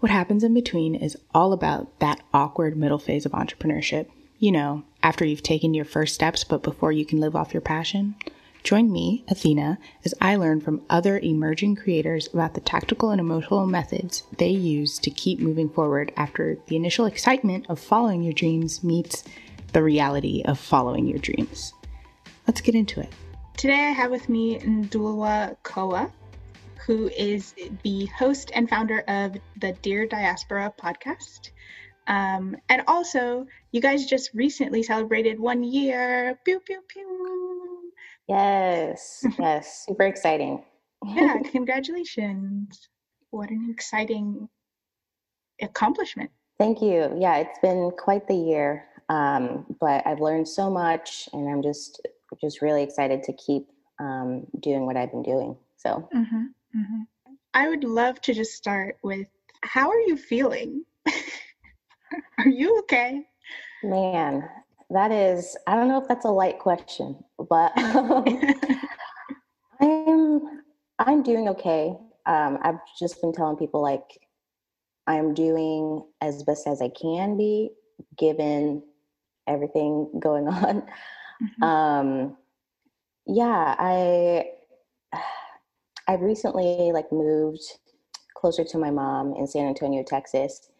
[0.00, 4.08] What happens in between is all about that awkward middle phase of entrepreneurship.
[4.38, 7.62] You know, after you've taken your first steps, but before you can live off your
[7.62, 8.14] passion.
[8.62, 13.66] Join me, Athena, as I learn from other emerging creators about the tactical and emotional
[13.66, 18.84] methods they use to keep moving forward after the initial excitement of following your dreams
[18.84, 19.24] meets
[19.72, 21.72] the reality of following your dreams.
[22.46, 23.12] Let's get into it.
[23.56, 26.12] Today I have with me Ndulwa Koa,
[26.86, 31.50] who is the host and founder of the Dear Diaspora podcast.
[32.06, 36.38] Um, and also, you guys just recently celebrated one year.
[36.44, 37.92] Pew, pew, pew.
[38.28, 40.64] Yes, yes, super exciting.
[41.04, 42.88] yeah, congratulations.
[43.30, 44.48] What an exciting
[45.60, 46.30] accomplishment.
[46.58, 47.16] Thank you.
[47.18, 52.00] Yeah, it's been quite the year, um, but I've learned so much, and I'm just
[52.40, 53.66] just really excited to keep
[54.00, 55.56] um, doing what I've been doing.
[55.76, 56.44] So, mm-hmm,
[56.74, 57.02] mm-hmm.
[57.54, 59.26] I would love to just start with
[59.62, 60.84] how are you feeling?
[62.38, 63.22] are you okay?
[63.82, 64.48] Man,
[64.90, 67.16] that is, I don't know if that's a light question,
[67.48, 67.72] but
[69.80, 70.62] I'm
[70.98, 71.94] I'm doing okay.
[72.24, 74.18] Um, I've just been telling people like
[75.06, 77.70] I'm doing as best as I can be
[78.16, 78.82] given
[79.46, 80.82] everything going on.
[81.42, 81.62] Mm-hmm.
[81.62, 82.36] Um,
[83.26, 84.46] yeah, I
[86.08, 87.62] I've recently like moved
[88.34, 90.70] closer to my mom in San Antonio, Texas.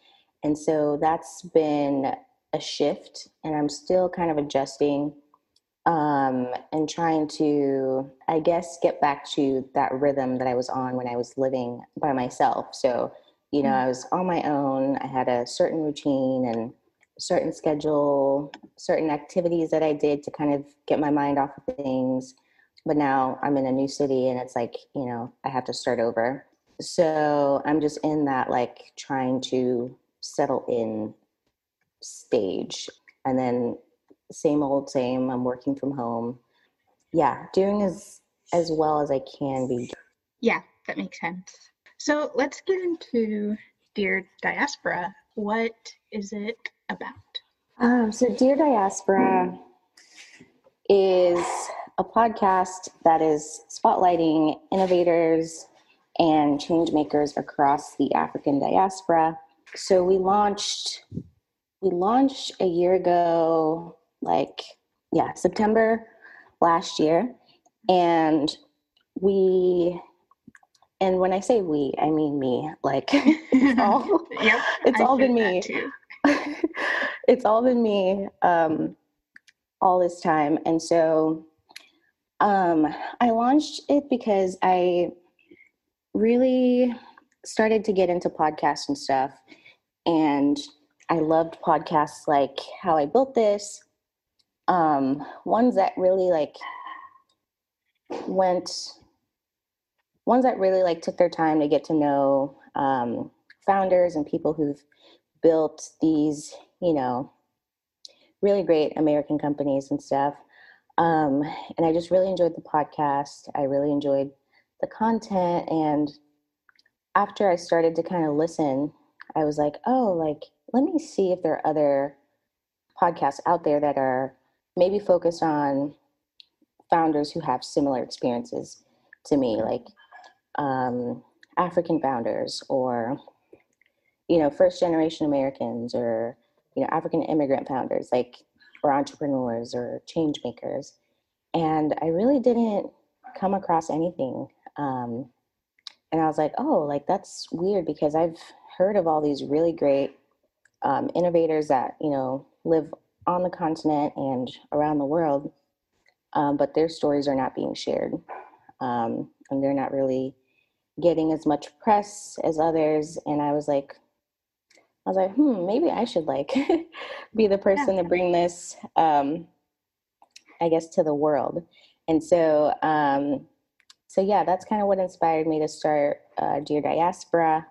[0.45, 2.15] And so that's been
[2.53, 5.13] a shift and I'm still kind of adjusting
[5.87, 10.97] um, and trying to, I guess, get back to that rhythm that I was on
[10.97, 12.75] when I was living by myself.
[12.75, 13.13] So,
[13.53, 13.85] you know, mm-hmm.
[13.85, 16.73] I was on my own, I had a certain routine and
[17.19, 21.77] certain schedule, certain activities that I did to kind of get my mind off of
[21.77, 22.35] things.
[22.87, 25.75] But now I'm in a new city and it's like, you know, I have to
[25.75, 26.47] start over.
[26.81, 31.13] So I'm just in that like trying to settle in
[32.01, 32.89] stage.
[33.25, 33.77] And then
[34.31, 36.39] same old same, I'm working from home.
[37.13, 38.21] Yeah, doing as
[38.53, 39.91] as well as I can be.
[40.41, 41.57] Yeah, that makes sense.
[41.99, 43.57] So let's get into
[43.95, 45.13] Dear Diaspora.
[45.35, 45.75] What
[46.13, 46.59] is it
[46.89, 47.15] about?
[47.79, 49.59] Um, so, Dear Diaspora
[50.89, 51.45] is
[51.99, 55.67] a podcast that is spotlighting innovators
[56.19, 59.39] and change makers across the African diaspora.
[59.75, 61.05] So, we launched
[61.83, 64.63] we launched a year ago, like
[65.13, 66.07] yeah, September
[66.61, 67.35] last year,
[67.89, 68.57] and
[69.21, 70.01] we
[71.01, 72.71] and when I say we, I mean me.
[72.83, 75.63] Like it's all, yep, it's all been me.
[77.29, 78.97] it's all been me um,
[79.81, 80.59] all this time.
[80.65, 81.45] And so
[82.41, 85.11] um, I launched it because I
[86.15, 86.95] really
[87.45, 89.33] started to get into podcasts and stuff.
[90.05, 90.59] And
[91.09, 93.83] I loved podcasts like How I Built This,
[94.69, 96.55] um, ones that really like
[98.27, 98.71] went,
[100.27, 103.31] ones that really like took their time to get to know um,
[103.65, 104.83] founders and people who've
[105.43, 107.33] built these, you know,
[108.43, 110.35] really great American companies and stuff.
[110.99, 111.43] Um,
[111.77, 113.49] and I just really enjoyed the podcast.
[113.55, 114.31] I really enjoyed
[114.81, 115.69] the content.
[115.69, 116.11] And
[117.15, 118.93] after I started to kind of listen,
[119.35, 122.17] I was like, oh, like, let me see if there are other
[123.01, 124.35] podcasts out there that are
[124.77, 125.95] maybe focused on
[126.89, 128.83] founders who have similar experiences
[129.27, 129.85] to me, like
[130.59, 131.23] um,
[131.59, 133.19] African founders or
[134.29, 136.37] you know, first generation Americans or,
[136.75, 138.37] you know, African immigrant founders, like,
[138.83, 140.95] or entrepreneurs or change makers.
[141.55, 142.91] And I really didn't
[143.39, 144.49] come across anything.
[144.77, 145.31] Um,
[146.13, 148.37] and I was like, oh, like, that's weird because I've
[148.79, 150.17] heard of all these really great
[150.83, 152.93] um, innovators that, you know, live
[153.27, 155.53] on the continent and around the world,
[156.35, 158.13] um, but their stories are not being shared.
[158.81, 160.35] Um, and they're not really
[161.03, 163.19] getting as much press as others.
[163.27, 163.97] And I was like,
[165.07, 166.53] I was like, hmm, maybe I should like
[167.37, 168.03] be the person yeah.
[168.03, 169.47] to bring this, um,
[170.61, 171.63] I guess, to the world.
[172.09, 173.47] And so, um,
[174.09, 177.67] so yeah, that's kind of what inspired me to start uh, Dear Diaspora.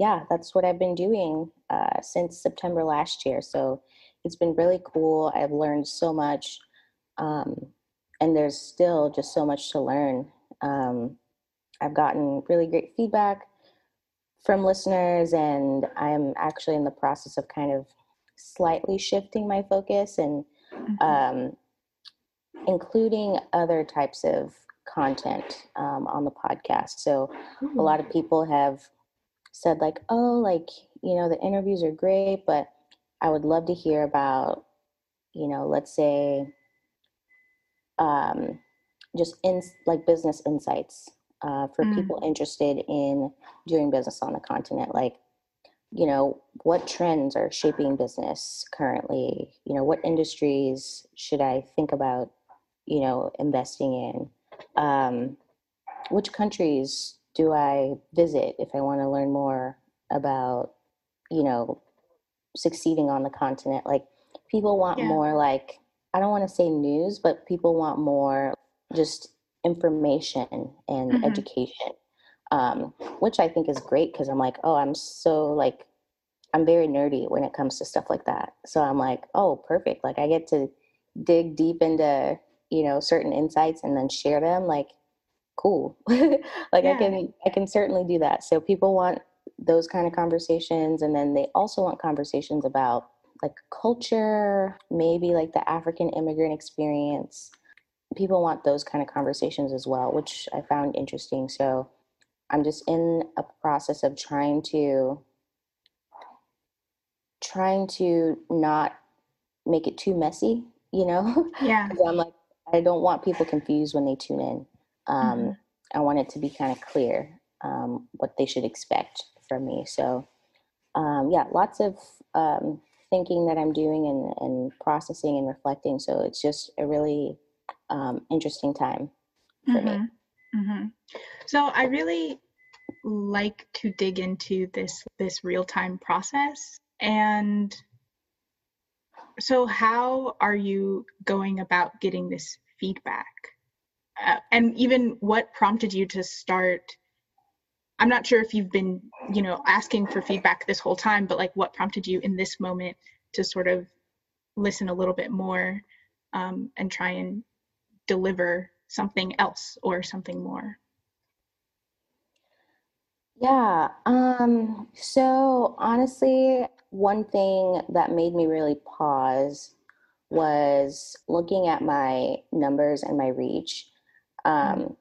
[0.00, 3.42] Yeah, that's what I've been doing uh, since September last year.
[3.42, 3.82] So
[4.24, 5.32] it's been really cool.
[5.34, 6.58] I've learned so much,
[7.18, 7.54] um,
[8.20, 10.26] and there's still just so much to learn.
[10.62, 11.18] Um,
[11.82, 13.42] I've gotten really great feedback
[14.44, 17.86] from listeners, and I'm actually in the process of kind of
[18.36, 21.02] slightly shifting my focus and mm-hmm.
[21.02, 21.56] um,
[22.66, 24.54] including other types of
[24.92, 26.98] content um, on the podcast.
[26.98, 27.32] So,
[27.62, 28.82] a lot of people have
[29.52, 30.68] said like, "Oh, like
[31.02, 32.68] you know, the interviews are great, but
[33.20, 34.64] I would love to hear about,
[35.34, 36.46] you know, let's say,
[37.98, 38.58] um,
[39.16, 41.08] just in like business insights
[41.44, 41.94] uh, for mm.
[41.94, 43.30] people interested in
[43.68, 45.14] doing business on the continent, like."
[45.96, 49.50] You know, what trends are shaping business currently?
[49.64, 52.32] You know, what industries should I think about,
[52.84, 54.28] you know, investing in?
[54.82, 55.36] Um,
[56.10, 59.78] which countries do I visit if I want to learn more
[60.10, 60.72] about,
[61.30, 61.80] you know,
[62.56, 63.86] succeeding on the continent?
[63.86, 64.04] Like,
[64.50, 65.06] people want yeah.
[65.06, 65.78] more, like,
[66.12, 68.54] I don't want to say news, but people want more
[68.96, 69.28] just
[69.64, 70.46] information
[70.88, 71.24] and mm-hmm.
[71.24, 71.92] education,
[72.50, 75.86] um, which I think is great because I'm like, oh, I'm so, like,
[76.52, 78.54] I'm very nerdy when it comes to stuff like that.
[78.66, 80.04] So I'm like, oh, perfect.
[80.04, 80.70] Like, I get to
[81.22, 82.38] dig deep into,
[82.70, 84.64] you know, certain insights and then share them.
[84.64, 84.88] Like,
[85.56, 86.92] cool like yeah.
[86.92, 89.20] i can i can certainly do that so people want
[89.58, 93.10] those kind of conversations and then they also want conversations about
[93.42, 97.50] like culture maybe like the african immigrant experience
[98.16, 101.88] people want those kind of conversations as well which i found interesting so
[102.50, 105.20] i'm just in a process of trying to
[107.42, 108.96] trying to not
[109.66, 110.62] make it too messy
[110.92, 112.32] you know yeah i'm like
[112.72, 114.66] i don't want people confused when they tune in
[115.06, 115.50] um, mm-hmm.
[115.94, 119.84] I want it to be kind of clear um, what they should expect from me.
[119.86, 120.28] So,
[120.94, 121.96] um, yeah, lots of
[122.34, 122.80] um,
[123.10, 125.98] thinking that I'm doing and, and processing and reflecting.
[125.98, 127.38] So it's just a really
[127.90, 129.10] um, interesting time
[129.64, 129.86] for mm-hmm.
[129.86, 130.08] me.
[130.56, 130.86] Mm-hmm.
[131.46, 132.38] So I really
[133.04, 137.74] like to dig into this this real time process and
[139.40, 143.26] so how are you going about getting this feedback
[144.24, 146.82] uh, and even what prompted you to start
[147.98, 149.00] i'm not sure if you've been
[149.32, 152.58] you know asking for feedback this whole time but like what prompted you in this
[152.60, 152.96] moment
[153.32, 153.86] to sort of
[154.56, 155.80] listen a little bit more
[156.32, 157.42] um, and try and
[158.06, 160.78] deliver something else or something more?
[163.40, 169.74] Yeah um so honestly one thing that made me really pause
[170.30, 173.88] was looking at my numbers and my reach.
[174.44, 174.96] Um,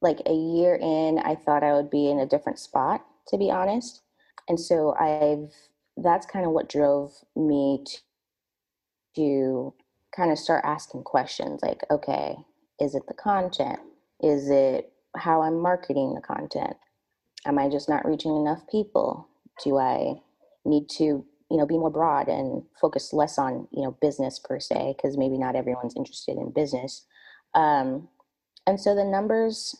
[0.00, 3.50] like a year in, I thought I would be in a different spot, to be
[3.50, 4.02] honest.
[4.48, 5.52] And so I've,
[5.96, 8.00] that's kind of what drove me to,
[9.16, 9.74] to
[10.14, 12.36] kind of start asking questions like, okay,
[12.80, 13.80] is it the content?
[14.20, 16.76] Is it how I'm marketing the content?
[17.46, 19.28] Am I just not reaching enough people?
[19.64, 20.14] Do I
[20.64, 24.60] need to, you know, be more broad and focus less on, you know, business per
[24.60, 27.06] se, because maybe not everyone's interested in business.
[27.54, 28.08] Um,
[28.66, 29.74] and so the numbers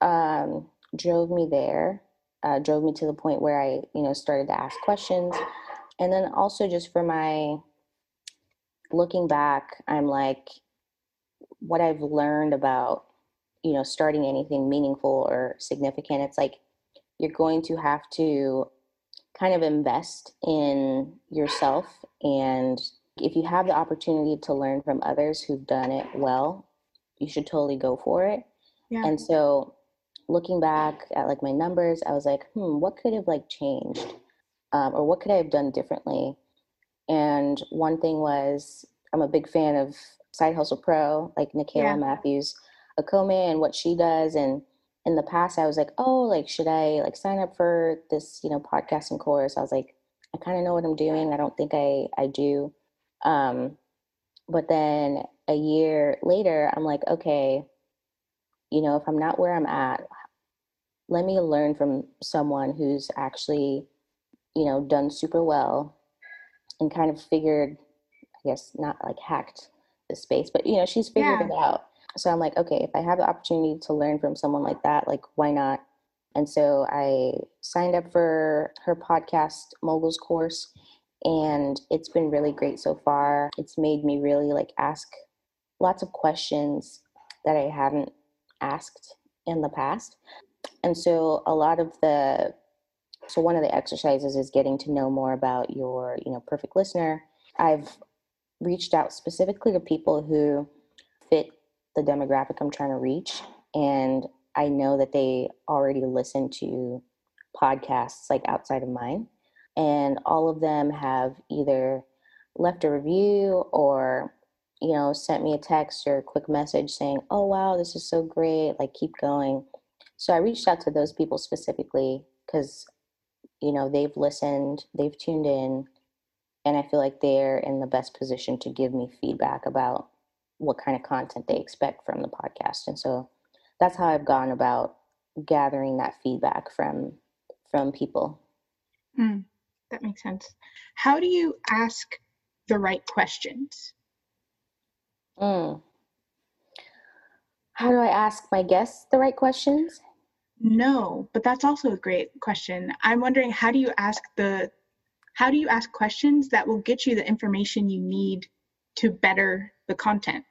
[0.00, 2.02] um, drove me there,
[2.42, 5.34] uh, drove me to the point where I, you know, started to ask questions.
[6.00, 7.56] And then also just for my
[8.94, 10.48] looking back, I'm like,
[11.60, 13.04] what I've learned about,
[13.62, 16.54] you know, starting anything meaningful or significant, it's like
[17.18, 18.70] you're going to have to
[19.38, 21.86] kind of invest in yourself.
[22.22, 22.80] And
[23.16, 26.68] if you have the opportunity to learn from others who've done it well,
[27.18, 28.40] you should totally go for it.
[28.90, 29.06] Yeah.
[29.06, 29.74] And so
[30.28, 34.14] looking back at like my numbers, I was like, hmm, what could have like changed?
[34.72, 36.36] Um, or what could I have done differently?
[37.08, 39.96] And one thing was I'm a big fan of
[40.32, 41.96] Side Hustle Pro, like Nicaila yeah.
[41.96, 42.54] Matthews
[43.00, 44.34] Okome and what she does.
[44.34, 44.60] And
[45.06, 48.40] in the past I was like, oh, like should I like sign up for this,
[48.42, 49.56] you know, podcasting course?
[49.56, 49.94] I was like,
[50.34, 51.32] I kind of know what I'm doing.
[51.32, 52.74] I don't think I I do.
[53.24, 53.78] Um,
[54.48, 57.64] but then a year later, I'm like, okay,
[58.70, 60.02] you know, if I'm not where I'm at,
[61.08, 63.86] let me learn from someone who's actually,
[64.56, 65.96] you know, done super well
[66.80, 67.76] and kind of figured,
[68.44, 69.68] I guess, not like hacked
[70.08, 71.46] the space, but, you know, she's figured yeah.
[71.46, 71.86] it out.
[72.16, 75.08] So I'm like, okay, if I have the opportunity to learn from someone like that,
[75.08, 75.80] like, why not?
[76.36, 80.72] And so I signed up for her podcast moguls course
[81.24, 83.50] and it's been really great so far.
[83.56, 85.08] It's made me really like ask
[85.80, 87.00] lots of questions
[87.44, 88.12] that I haven't
[88.60, 90.16] asked in the past.
[90.82, 92.54] And so a lot of the
[93.26, 96.76] so one of the exercises is getting to know more about your, you know, perfect
[96.76, 97.22] listener.
[97.58, 97.96] I've
[98.64, 100.68] reached out specifically to people who
[101.30, 101.50] fit
[101.96, 103.42] the demographic I'm trying to reach
[103.74, 104.24] and
[104.56, 107.02] I know that they already listen to
[107.60, 109.26] podcasts like outside of mine
[109.76, 112.02] and all of them have either
[112.56, 114.34] left a review or
[114.80, 118.08] you know sent me a text or a quick message saying oh wow this is
[118.08, 119.64] so great like keep going.
[120.16, 122.86] So i reached out to those people specifically because
[123.64, 125.86] you know, they've listened, they've tuned in,
[126.64, 130.08] and I feel like they're in the best position to give me feedback about
[130.58, 132.86] what kind of content they expect from the podcast.
[132.86, 133.28] And so
[133.80, 134.96] that's how I've gone about
[135.46, 137.12] gathering that feedback from
[137.70, 138.40] from people.
[139.16, 139.40] Hmm,
[139.90, 140.54] that makes sense.
[140.94, 142.06] How do you ask
[142.68, 143.92] the right questions?
[145.38, 145.82] Mm.
[147.72, 150.00] How do I ask my guests the right questions?
[150.60, 152.92] No, but that's also a great question.
[153.02, 154.70] I'm wondering how do you ask the
[155.34, 158.46] how do you ask questions that will get you the information you need
[158.96, 160.44] to better the content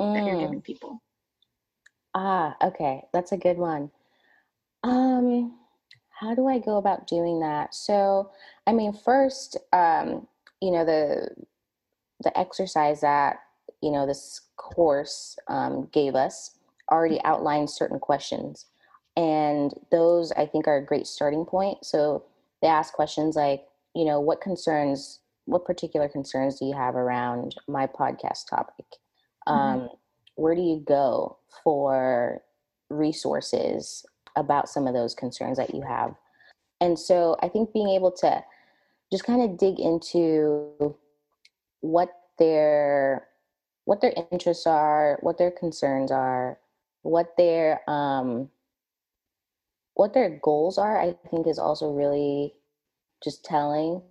[0.00, 0.14] mm.
[0.14, 0.64] that you're giving mm.
[0.64, 1.02] people?
[2.14, 3.02] Ah, okay.
[3.12, 3.90] That's a good one.
[4.82, 5.58] Um
[6.10, 7.74] how do I go about doing that?
[7.74, 8.30] So,
[8.66, 10.26] I mean, first, um,
[10.62, 11.28] you know, the
[12.22, 13.40] the exercise that
[13.82, 16.58] you know this course um, gave us
[16.90, 18.66] already outlined certain questions
[19.16, 22.24] and those i think are a great starting point so
[22.62, 23.64] they ask questions like
[23.96, 28.84] you know what concerns what particular concerns do you have around my podcast topic
[29.48, 29.52] mm-hmm.
[29.58, 29.88] um,
[30.34, 32.42] where do you go for
[32.90, 34.04] resources
[34.36, 36.14] about some of those concerns that you have
[36.80, 38.44] and so i think being able to
[39.10, 40.94] just kind of dig into
[41.80, 43.26] what their
[43.86, 46.58] what their interests are what their concerns are
[47.02, 48.50] what their um
[49.94, 52.52] what their goals are i think is also really
[53.22, 54.02] just telling.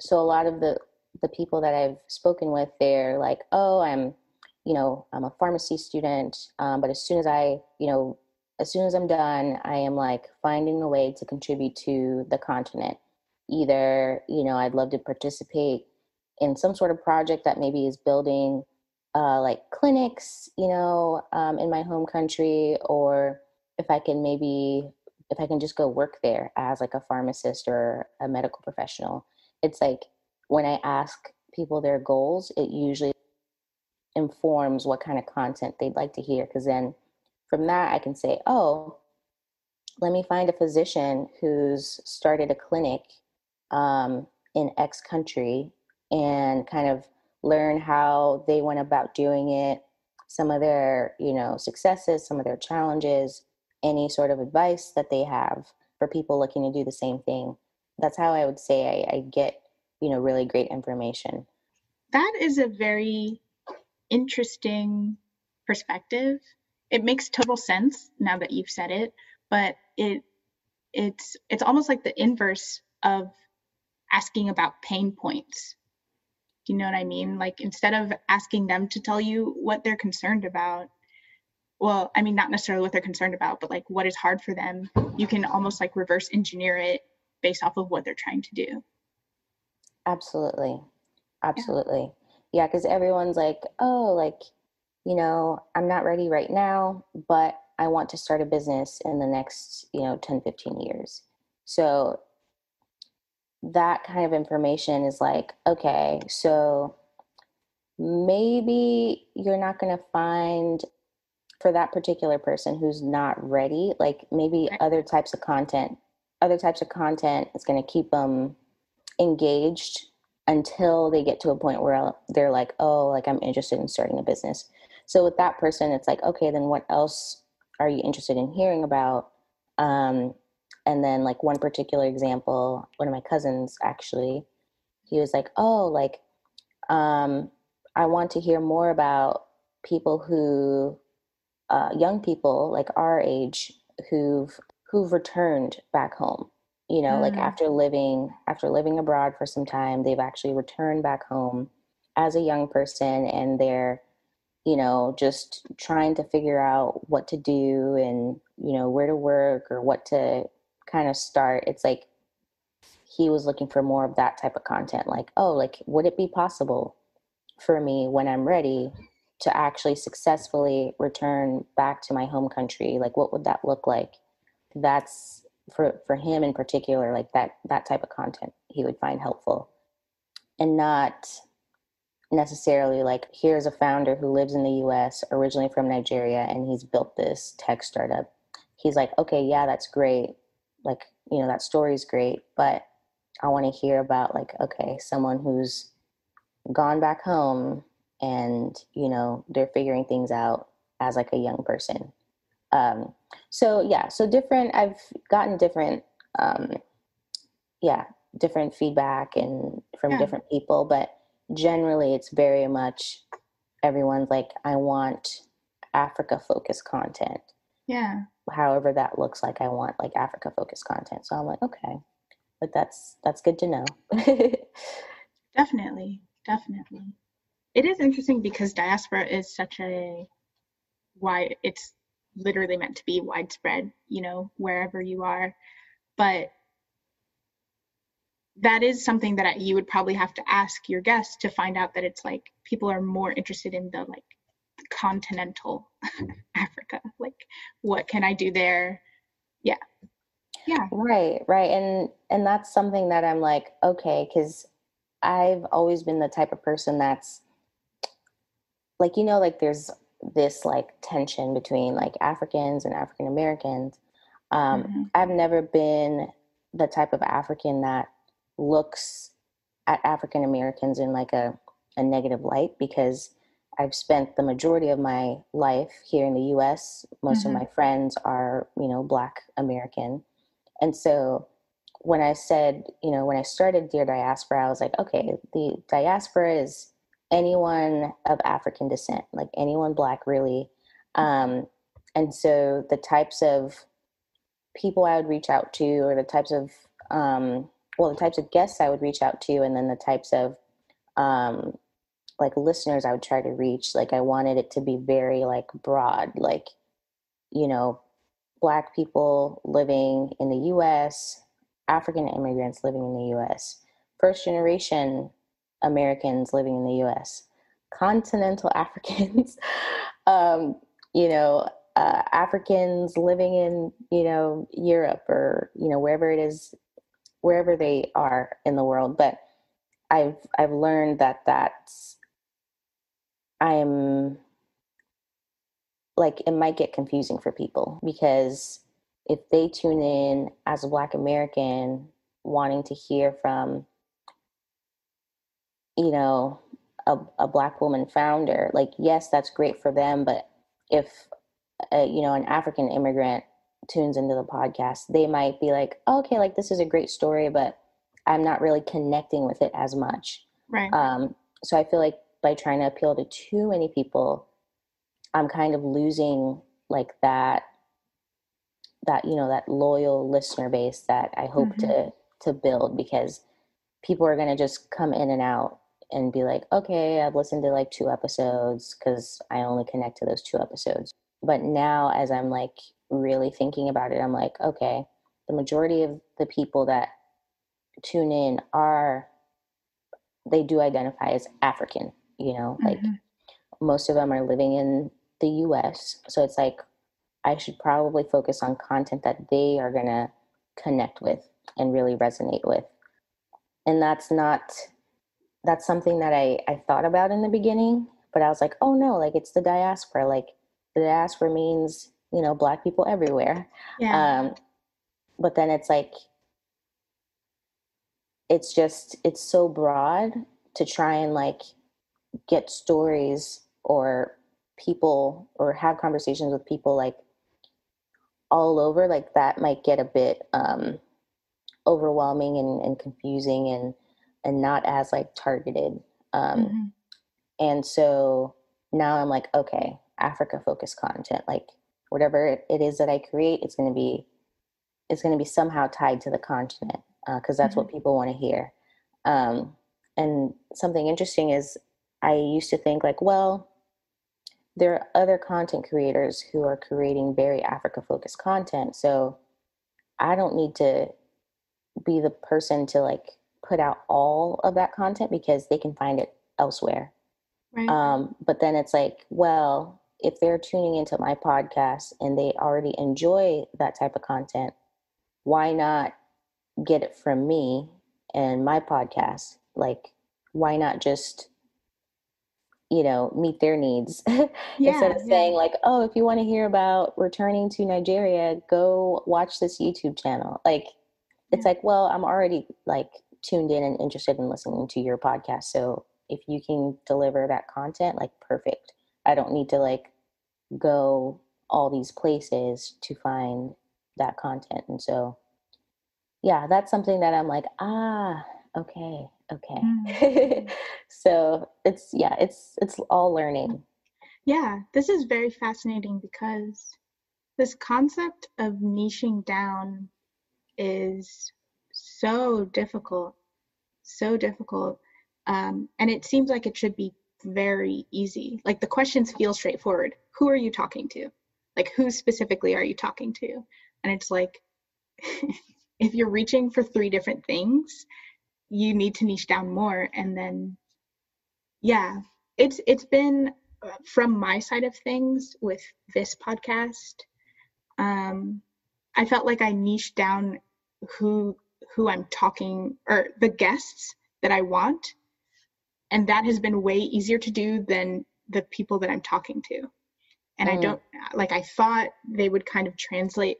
[0.00, 0.78] So a lot of the
[1.22, 4.14] the people that i've spoken with they're like oh i'm
[4.64, 8.18] you know i'm a pharmacy student um, but as soon as i you know
[8.60, 12.38] as soon as i'm done i am like finding a way to contribute to the
[12.38, 12.96] continent.
[13.50, 15.86] Either you know i'd love to participate
[16.40, 18.62] in some sort of project that maybe is building
[19.14, 23.40] uh, like clinics, you know, um, in my home country, or
[23.78, 24.88] if I can maybe
[25.30, 29.26] if I can just go work there as like a pharmacist or a medical professional.
[29.62, 30.00] It's like
[30.48, 31.18] when I ask
[31.54, 33.12] people their goals, it usually
[34.14, 36.46] informs what kind of content they'd like to hear.
[36.46, 36.94] Because then
[37.48, 38.96] from that, I can say, oh,
[40.00, 43.02] let me find a physician who's started a clinic
[43.70, 45.72] um, in X country
[46.10, 47.04] and kind of
[47.42, 49.82] learn how they went about doing it,
[50.26, 53.42] some of their, you know, successes, some of their challenges,
[53.82, 55.66] any sort of advice that they have
[55.98, 57.56] for people looking to do the same thing.
[57.98, 59.60] That's how I would say I, I get,
[60.00, 61.46] you know, really great information.
[62.12, 63.40] That is a very
[64.10, 65.16] interesting
[65.66, 66.38] perspective.
[66.90, 69.12] It makes total sense now that you've said it,
[69.50, 70.22] but it
[70.92, 73.30] it's it's almost like the inverse of
[74.10, 75.76] asking about pain points
[76.68, 77.38] you know what I mean?
[77.38, 80.88] Like instead of asking them to tell you what they're concerned about,
[81.80, 84.54] well, I mean, not necessarily what they're concerned about, but like what is hard for
[84.54, 87.02] them, you can almost like reverse engineer it
[87.42, 88.84] based off of what they're trying to do.
[90.06, 90.80] Absolutely.
[91.42, 92.10] Absolutely.
[92.52, 94.40] Yeah, because yeah, everyone's like, oh, like,
[95.04, 99.18] you know, I'm not ready right now, but I want to start a business in
[99.18, 101.22] the next, you know, 10, 15 years.
[101.64, 102.20] So
[103.62, 106.96] that kind of information is like, okay, so
[107.98, 110.80] maybe you're not going to find
[111.60, 115.98] for that particular person who's not ready, like maybe other types of content,
[116.40, 118.56] other types of content is going to keep them
[119.18, 120.06] engaged
[120.46, 124.18] until they get to a point where they're like, oh, like I'm interested in starting
[124.18, 124.70] a business.
[125.06, 127.42] So with that person, it's like, okay, then what else
[127.80, 129.30] are you interested in hearing about?
[129.78, 130.34] Um,
[130.88, 134.42] and then like one particular example one of my cousins actually
[135.04, 136.18] he was like oh like
[136.88, 137.50] um
[137.94, 139.44] i want to hear more about
[139.84, 140.98] people who
[141.70, 143.72] uh, young people like our age
[144.10, 144.58] who've
[144.90, 146.50] who've returned back home
[146.88, 147.20] you know mm.
[147.20, 151.68] like after living after living abroad for some time they've actually returned back home
[152.16, 154.00] as a young person and they're
[154.64, 159.16] you know just trying to figure out what to do and you know where to
[159.16, 160.44] work or what to
[160.90, 162.06] kind of start, it's like
[163.16, 165.06] he was looking for more of that type of content.
[165.06, 166.96] Like, oh, like, would it be possible
[167.60, 168.92] for me when I'm ready
[169.40, 172.98] to actually successfully return back to my home country?
[173.00, 174.14] Like, what would that look like?
[174.74, 175.42] That's
[175.74, 179.70] for for him in particular, like that that type of content he would find helpful,
[180.58, 181.28] and not
[182.30, 186.84] necessarily like here's a founder who lives in the US originally from Nigeria and he's
[186.84, 188.32] built this tech startup.
[188.76, 190.36] He's like, okay, yeah, that's great
[190.84, 192.86] like you know that story is great but
[193.42, 195.92] i want to hear about like okay someone who's
[196.72, 197.84] gone back home
[198.20, 200.68] and you know they're figuring things out
[201.00, 202.12] as like a young person
[202.72, 203.14] um
[203.50, 206.02] so yeah so different i've gotten different
[206.38, 206.72] um
[207.80, 208.04] yeah,
[208.36, 210.18] different feedback and from Yeah.
[210.18, 211.16] different people, but
[211.54, 213.22] generally it's very much
[213.82, 215.42] everyone's like, I want
[215.94, 217.40] Africa focused content.
[217.86, 218.24] Yeah.
[218.50, 221.26] However that looks like, I want like Africa focused content.
[221.26, 221.98] So I'm like, okay,
[222.60, 223.84] but that's that's good to know.
[225.56, 227.02] Definitely, definitely.
[227.78, 230.26] It is interesting because diaspora is such a
[231.14, 231.94] why it's
[232.34, 235.54] literally meant to be widespread, you know, wherever you are.
[236.16, 236.50] But
[238.62, 241.94] that is something that you would probably have to ask your guests to find out
[241.94, 244.24] that it's like people are more interested in the like
[244.90, 245.88] continental
[246.56, 247.00] Africa.
[247.20, 247.46] Like,
[247.82, 249.02] what can I do there?
[249.62, 249.76] Yeah.
[250.66, 250.88] Yeah.
[250.90, 251.70] Right, right.
[251.70, 254.66] And and that's something that I'm like, okay, cuz
[255.22, 257.42] I've always been the type of person that's
[258.98, 259.90] like you know like there's
[260.34, 263.98] this like tension between like Africans and African Americans.
[264.50, 265.10] Um Mhm.
[265.14, 266.28] I've never been
[266.74, 268.08] the type of African that
[268.58, 269.30] looks
[269.86, 271.58] at African Americans in like a
[271.96, 273.34] a negative light because
[273.78, 277.06] I've spent the majority of my life here in the US.
[277.22, 277.46] Most Mhm.
[277.46, 280.24] of my friends are, you know, black American.
[280.80, 281.46] And so
[282.00, 285.76] when I said, you know, when I started Dear Diaspora, I was like, okay, the
[285.88, 286.92] diaspora is
[287.32, 290.68] anyone of African descent, like anyone black, really.
[291.14, 291.66] Um,
[292.14, 293.84] and so the types of
[294.76, 296.70] people I would reach out to, or the types of,
[297.10, 297.68] um,
[297.98, 300.56] well, the types of guests I would reach out to, and then the types of,
[301.16, 301.76] um,
[302.38, 305.66] like listeners I would try to reach, like I wanted it to be very like
[305.82, 306.66] broad, like,
[307.50, 308.00] you know,
[308.60, 311.42] black people living in the US,
[311.88, 313.80] African immigrants living in the US,
[314.20, 315.30] first generation
[315.82, 317.44] Americans living in the US,
[317.92, 319.56] continental Africans,
[320.26, 320.80] um,
[321.14, 326.74] you know, uh, Africans living in, you know, Europe or, you know, wherever it is,
[327.40, 329.16] wherever they are in the world.
[329.16, 329.38] But
[330.10, 332.16] I've, I've learned that that's,
[333.60, 334.38] I'm
[336.18, 338.80] like it might get confusing for people because
[339.26, 342.08] if they tune in as a black american
[342.42, 343.86] wanting to hear from
[345.98, 346.60] you know
[347.06, 350.48] a, a black woman founder like yes that's great for them but
[350.90, 351.28] if
[351.92, 353.44] uh, you know an african immigrant
[353.90, 357.50] tunes into the podcast they might be like okay like this is a great story
[357.50, 357.78] but
[358.26, 360.92] i'm not really connecting with it as much Right.
[360.92, 361.34] um,
[361.64, 364.48] so I feel like by trying to appeal to too many people,
[365.34, 367.64] I'm kind of losing like that
[369.06, 371.80] that you know that loyal listener base that I hope Mhm.
[371.80, 373.42] to to build because
[374.04, 377.62] people are going to just come in and out and be like, okay, I've listened
[377.64, 381.12] to like two episodes because I only connect to those two episodes.
[381.42, 382.72] But now, as I'm like
[383.10, 385.04] really thinking about it, I'm like, okay,
[385.48, 387.08] the majority of the people that
[388.02, 389.28] tune in are
[390.50, 393.20] they do identify as African, you know, like Mhm.
[393.80, 396.22] most of them are living in the US.
[396.28, 396.80] So it's like
[397.44, 400.30] I should probably focus on content that they are going to
[400.76, 402.84] connect with and really resonate with.
[403.86, 404.72] And that's not
[405.64, 408.94] that's something that I I thought about in the beginning, but I was like, "Oh
[408.94, 410.26] no, like it's the diaspora.
[410.26, 410.46] Like
[410.94, 413.68] the diaspora means, you know, black people everywhere."
[413.98, 414.40] Yeah.
[414.40, 414.54] Um
[415.38, 416.12] but then it's like
[418.48, 420.32] it's just it's so broad
[420.74, 421.60] to try and like
[422.48, 424.38] get stories or
[424.78, 427.16] people or have conversations with people like
[428.50, 430.98] all over like that might get a bit um
[431.86, 433.94] overwhelming and, and confusing and
[434.44, 436.00] and not as like targeted
[436.32, 436.92] um Mhm.
[437.60, 438.54] and so
[438.92, 441.66] now i'm like okay africa focused content like
[442.10, 444.26] whatever it, is that i create it's going to be
[445.08, 447.00] it's going to be somehow tied to the continent
[447.36, 448.72] because that's what people want to hear
[449.24, 449.76] um
[450.16, 451.76] and something interesting is
[452.22, 453.68] i used to think like well
[454.76, 459.36] there are other content creators who are creating very africa focused content so
[460.18, 461.08] i don't need to
[462.04, 466.18] be the person to like put out all of that content because they can find
[466.20, 467.12] it elsewhere
[467.72, 467.88] Right.
[467.88, 472.94] um, but then it's like, well, if they're tuning into my podcast and they already
[472.98, 474.72] enjoy that type of content,
[475.44, 476.14] why not
[476.84, 477.88] get it from me
[478.34, 479.58] and my podcast?
[479.76, 480.12] Like,
[480.52, 481.48] why not just,
[482.90, 484.46] you know, meet their needs yeah.
[484.78, 485.28] instead of yeah.
[485.28, 489.78] saying, like, oh, if you want to hear about returning to Nigeria, go watch this
[489.78, 490.60] YouTube channel.
[490.64, 490.86] Like,
[491.52, 491.70] it's Yeah.
[491.72, 493.10] like, well, I'm already like
[493.42, 495.64] tuned in and interested in listening to your podcast.
[495.64, 498.92] So if you can deliver that content, like perfect.
[499.24, 500.12] I don't need to like
[500.78, 503.74] go all these places to find
[504.16, 504.84] that content.
[504.88, 505.36] And so
[506.42, 508.44] yeah, that's something that I'm like, ah,
[508.76, 509.80] okay, okay.
[509.82, 510.70] Mm.
[511.08, 513.82] so it's yeah, it's it's all learning.
[514.44, 516.96] Yeah, this is very fascinating because
[517.58, 520.08] this concept of niching down
[520.78, 521.52] is
[522.08, 523.34] so difficult,
[524.02, 525.00] so difficult.
[525.46, 527.12] Um, and it seems like it should be
[527.44, 528.60] very easy.
[528.64, 530.14] Like the questions feel straightforward.
[530.38, 531.30] Who are you talking to?
[531.76, 533.64] Like who specifically are you talking to?
[534.02, 534.60] And it's like
[535.98, 538.06] if you're reaching for three different things,
[538.70, 540.76] you need to niche down more and then
[541.80, 542.16] yeah,
[542.56, 545.80] it's it's been uh, from my side of things with
[546.12, 547.14] this podcast
[547.98, 548.60] um
[549.16, 550.60] I felt like I niched down
[551.18, 551.56] who
[551.94, 555.14] who I'm talking or the guests that I want
[556.10, 559.82] and that has been way easier to do than the people that I'm talking to.
[560.58, 560.72] And mm.
[560.72, 561.02] I don't
[561.34, 563.58] like I thought they would kind of translate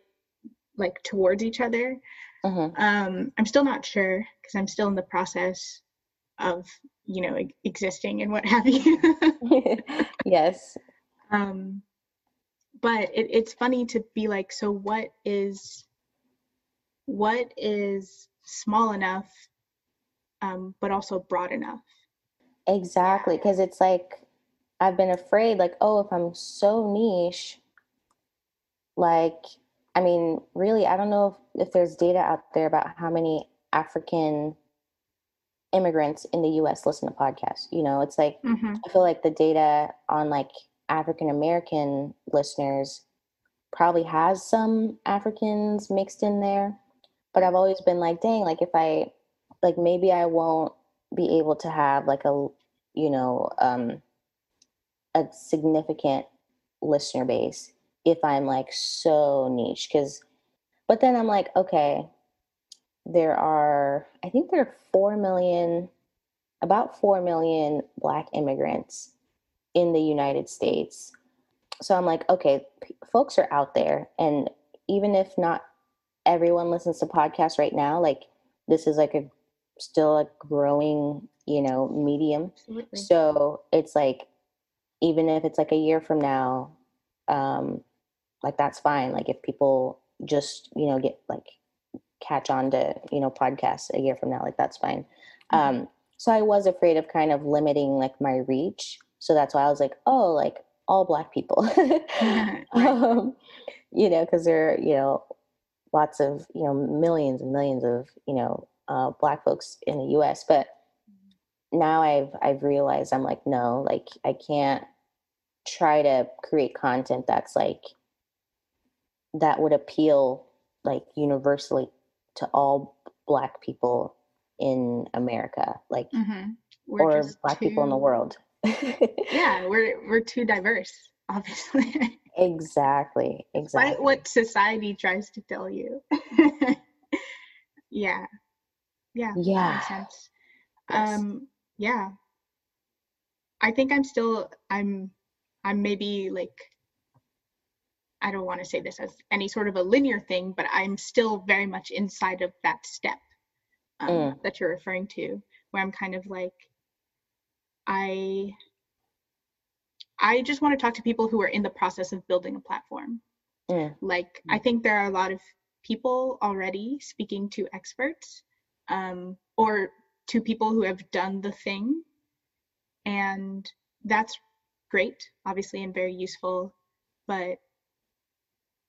[0.77, 1.99] like towards each other.
[2.45, 2.71] Uh-huh.
[2.77, 5.83] Um, I'm still not sure because I'm still in the process
[6.39, 6.67] of
[7.05, 8.99] you know e- existing and what have you.
[10.25, 10.77] yes.
[11.31, 11.83] Um,
[12.81, 15.85] but it, it's funny to be like, so what is
[17.09, 19.31] what is small enough,
[20.43, 21.81] um, but also broad enough?
[22.67, 24.27] Exactly, because it's like
[24.79, 27.59] I've been afraid, like, oh, if I'm so niche,
[28.95, 29.43] like,
[29.95, 33.49] I mean, really, I don't know if, if there's data out there about how many
[33.73, 34.55] African
[35.73, 37.69] immigrants in the US listen to podcasts.
[37.73, 38.75] You know, it's like, mm-hmm.
[38.87, 40.51] I feel like the data on like
[40.91, 43.03] African American listeners
[43.73, 46.77] probably has some Africans mixed in there.
[47.39, 49.13] But I've always been like, dang, like if I,
[49.63, 50.73] like maybe I won't
[51.15, 52.49] be able to have like a
[52.95, 54.03] you know um
[55.15, 56.27] a significant
[56.83, 57.73] listener base
[58.05, 60.23] if i'm like so niche because
[60.87, 62.07] but then i'm like okay
[63.07, 65.89] there are i think there are 4 million
[66.63, 69.13] about 4 million black immigrants
[69.75, 71.13] in the united states.
[71.81, 74.51] So i'm like okay p- folks are out there and
[74.89, 75.63] even if not
[76.29, 78.25] everyone listens to podcasts right now like
[78.69, 79.29] this is like a
[79.81, 82.99] still a growing you know medium Absolutely.
[82.99, 84.29] so it's like
[85.01, 86.71] even if it's like a year from now
[87.29, 87.81] um
[88.43, 91.47] like that's fine like if people just you know get like
[92.21, 95.07] catch on to you know podcasts a year from now like that's fine
[95.53, 95.79] mm-hmm.
[95.79, 95.89] um
[96.19, 99.71] so i was afraid of kind of limiting like my reach so that's why i
[99.71, 101.63] was like oh like all black people
[102.23, 102.65] right.
[102.75, 103.35] um,
[103.93, 105.23] you know because they're, you know
[105.93, 110.05] lots of you know millions and millions of you know uh, black folks in the
[110.05, 110.69] us but
[111.73, 114.85] now i've i've realized i'm like no like i can't
[115.67, 117.83] try to create content that's like
[119.35, 120.47] that would appeal
[120.85, 121.89] like universally
[122.35, 122.97] to all
[123.27, 124.15] black people
[124.59, 126.51] in america like mm-hmm.
[126.87, 127.69] or black too...
[127.69, 128.37] people in the world
[129.31, 132.19] yeah we're we're too diverse obviously.
[132.37, 133.91] Exactly exactly.
[133.91, 136.03] Despite what society tries to tell you.
[137.91, 138.27] Yeah.
[139.15, 139.73] Yeah yeah.
[139.75, 140.31] makes sense.
[140.91, 141.19] Yes.
[141.19, 142.11] um yeah.
[143.61, 145.11] I think i'm still i'm
[145.65, 146.57] i'm maybe like
[148.23, 150.97] i don't want to say this as any sort of a linear thing but i'm
[150.97, 153.19] still very much inside of that step
[154.01, 154.43] um, mm.
[154.43, 156.55] that you're referring to where i'm kind of like
[157.89, 158.49] i
[160.21, 162.61] i just want to talk to people who are in the process of building a
[162.61, 163.21] platform
[163.71, 163.95] mm.
[164.01, 165.41] like i think there are a lot of
[165.83, 168.43] people already speaking to experts
[168.89, 169.91] um, or
[170.29, 172.03] to people who have done the thing.
[173.05, 173.71] And
[174.05, 174.39] that's
[174.91, 176.75] great, obviously, and very useful.
[177.27, 177.59] But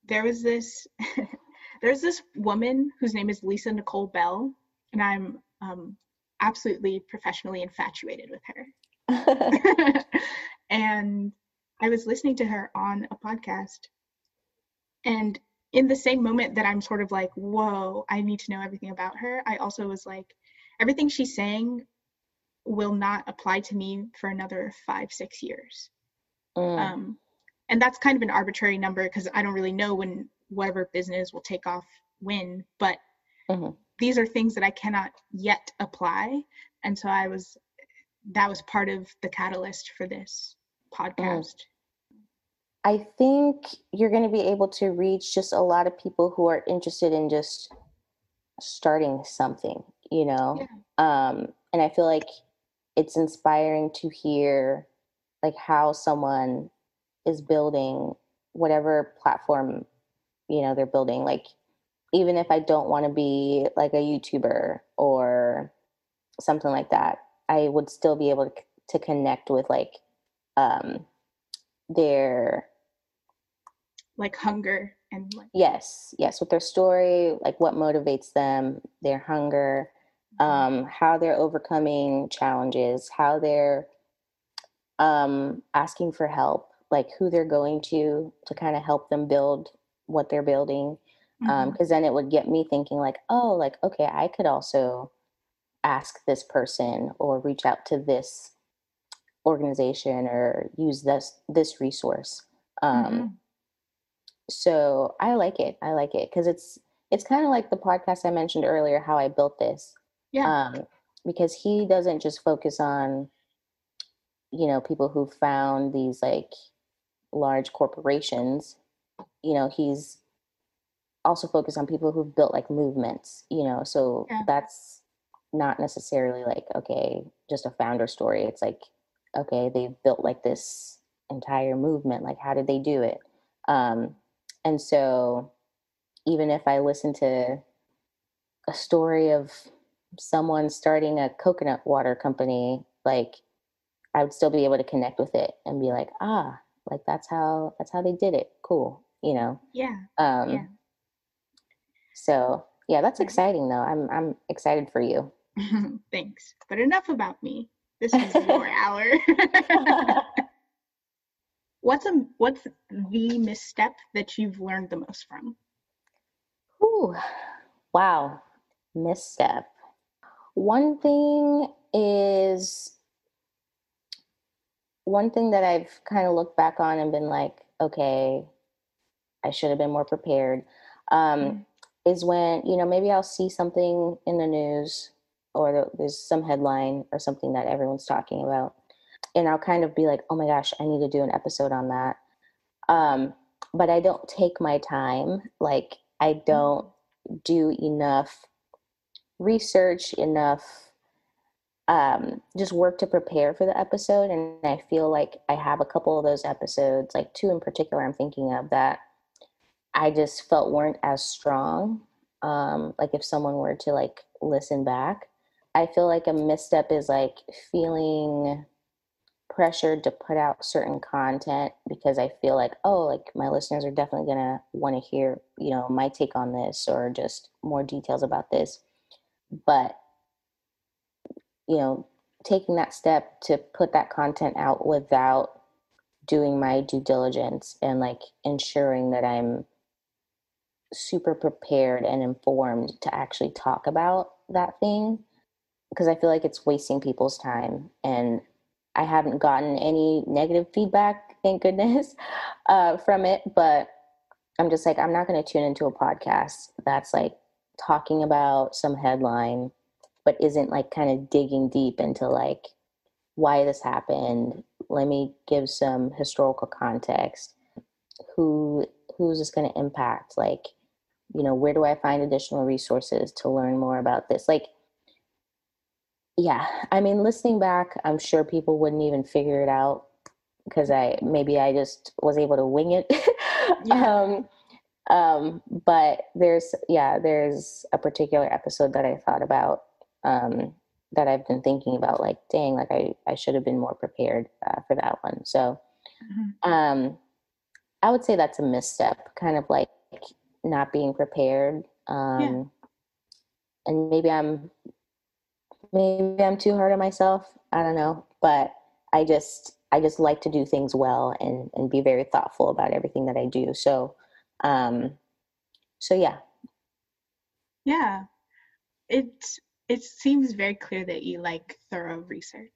[0.06, 0.88] there was this
[1.82, 4.54] there's this woman whose name is Lisa Nicole Bell,
[4.92, 5.98] and I'm um,
[6.42, 8.66] absolutely professionally infatuated with her.
[10.70, 11.32] and
[11.82, 13.80] I was listening to her on a podcast,
[15.06, 15.40] and
[15.72, 18.90] in the same moment that I'm sort of like, whoa, I need to know everything
[18.90, 20.26] about her, I also was like,
[20.80, 21.86] everything she's saying
[22.66, 25.90] will not apply to me for another five, six years.
[26.58, 26.80] Mm.
[26.80, 27.18] Um,
[27.70, 31.32] and that's kind of an arbitrary number because I don't really know when whatever business
[31.32, 31.86] will take off
[32.20, 32.98] when, but
[33.50, 33.72] mm-hmm.
[34.00, 36.42] these are things that I cannot yet apply.
[36.84, 37.58] And so I was,
[38.32, 40.56] that was part of the catalyst for this.
[40.94, 41.56] Podcast.
[42.86, 46.48] I think you're going to be able to reach just a lot of people who
[46.48, 47.74] are interested in just
[48.62, 50.66] starting something, you know?
[50.98, 51.30] Yeah.
[51.30, 52.28] Um, and I feel like
[52.96, 54.88] it's inspiring to hear
[55.44, 56.70] like how someone
[57.26, 58.14] is building
[58.54, 59.86] whatever platform,
[60.48, 61.24] you know, they're building.
[61.24, 61.46] Like
[62.14, 65.72] even if I don't want to be like a YouTuber or
[66.42, 69.94] something like that, I would still be able to, to connect with like
[70.60, 71.06] um,
[71.88, 72.66] their
[74.18, 79.90] like hunger and like yes, yes, with their story, like what motivates them, their hunger,
[80.40, 80.44] mm-hmm.
[80.46, 83.88] um, how they're overcoming challenges, how they're
[85.00, 89.70] um, asking for help, like who they're going to to kind of help them build
[90.08, 90.98] what they're building
[91.40, 91.88] because um, Mhm.
[91.90, 95.10] then it would get me thinking like oh like okay i could also
[95.86, 98.52] ask this person or reach out to this
[99.46, 102.44] organization or use this this resource
[102.82, 103.34] um, Mhm.
[104.50, 106.80] so i like it i like it because it's
[107.12, 109.96] it's kind of like the podcast i mentioned earlier how i built this
[110.32, 110.86] yeah um,
[111.26, 113.30] because he doesn't just focus on
[114.52, 116.52] you know people who found these like
[117.32, 118.76] large corporations
[119.44, 120.18] you know he's
[121.26, 124.42] also focused on people who've built like movements you know so Yeah.
[124.48, 125.02] that's
[125.54, 128.82] not necessarily like okay just a founder story it's like
[129.38, 133.20] okay they've built like this entire movement like how did they do it?
[133.68, 134.16] Um
[134.66, 135.52] and so
[136.28, 137.58] even if i listen to
[138.68, 139.52] a story of
[140.20, 143.36] someone starting a coconut water company like
[144.14, 147.30] i would still be able to connect with it and be like ah like that's
[147.30, 148.50] how that's how they did it.
[148.64, 149.60] Cool you know?
[149.74, 149.96] Yeah.
[150.18, 150.66] Um Yeah.
[152.16, 153.82] so yeah that's exciting though.
[153.82, 155.32] I'm i'm excited for you.
[156.12, 159.06] Thanks but enough about me this is your hour.
[161.82, 165.56] What's a what's the misstep that you've learned the most from?
[166.84, 167.16] Ooh,
[167.94, 168.42] wow
[168.94, 169.66] misstep.
[170.56, 172.98] One thing is
[175.06, 178.44] one thing that i've kind of looked back on and been like okay
[179.44, 180.64] i should have been more prepared
[181.12, 181.66] um, Mm.
[182.06, 185.10] is when you know maybe i'll see something in the news
[185.60, 188.76] or there's some headline or something that everyone's talking about.
[189.36, 191.72] And i'll kind of be like oh my gosh i need to do an episode
[191.72, 192.16] on that.
[192.88, 193.34] Um,
[193.74, 195.42] but i don't take my time.
[195.60, 196.88] Like i don't
[197.44, 198.46] do enough
[199.38, 200.64] research enough
[201.88, 204.32] um, just work to prepare for the episode.
[204.32, 208.04] And i feel like i have a couple of those episodes like two in particular
[208.04, 209.00] i'm thinking of that
[209.94, 212.02] i just felt weren't as strong.
[212.42, 215.29] Um, like if someone were to like listen back
[215.76, 217.38] i feel like a misstep is like
[217.72, 218.66] feeling
[219.50, 223.92] pressured to put out certain content because i feel like oh like my listeners are
[223.92, 227.84] definitely going to want to hear you know my take on this or just more
[227.84, 228.80] details about this.
[229.66, 229.98] But
[231.68, 232.08] you know
[232.44, 235.50] taking that step to put that content out without
[236.28, 239.66] doing my due diligence and like ensuring that i'm
[240.94, 245.20] super prepared and informed to actually talk about that thing
[245.90, 248.42] because i feel like it's wasting people's time and
[248.96, 252.16] i haven't gotten any negative feedback thank goodness
[252.70, 253.90] uh, from it but
[254.60, 257.34] i'm just like i'm not going to tune into a podcast that's like
[257.86, 259.72] talking about some headline
[260.26, 262.66] but isn't like kind of digging deep into like
[263.40, 264.64] why this happened.
[264.90, 267.56] Let me give some historical context.
[268.36, 268.86] Who
[269.18, 270.34] who's this going to impact?
[270.38, 270.68] Like
[271.34, 274.48] you know where do i find additional resources to learn more about this?
[274.48, 274.66] Like
[276.40, 280.06] yeah i mean listening back i'm sure people wouldn't even figure it out
[280.64, 283.06] because i maybe i just was able to wing it
[283.86, 284.22] Yeah.
[284.22, 284.48] um
[285.10, 289.84] um but there's yeah there's a particular episode that i thought about
[290.24, 290.74] um
[291.12, 294.48] that i've been thinking about like dang like i i should have been more prepared
[294.66, 295.80] uh, for that one so
[296.24, 296.70] Mhm.
[296.72, 297.18] um
[298.04, 299.90] i would say that's a misstep kind of like
[300.64, 302.70] not being prepared um
[303.86, 304.70] and maybe i'm
[305.94, 308.74] maybe i'm too hard on myself i don't know but
[309.14, 312.92] i just i just like to do things well and and be very thoughtful about
[312.92, 314.16] everything that i do so
[314.64, 315.12] um
[316.00, 316.38] so yeah.
[317.86, 318.24] Yeah.
[319.10, 319.46] It
[319.88, 322.70] it seems very clear that you like thorough research.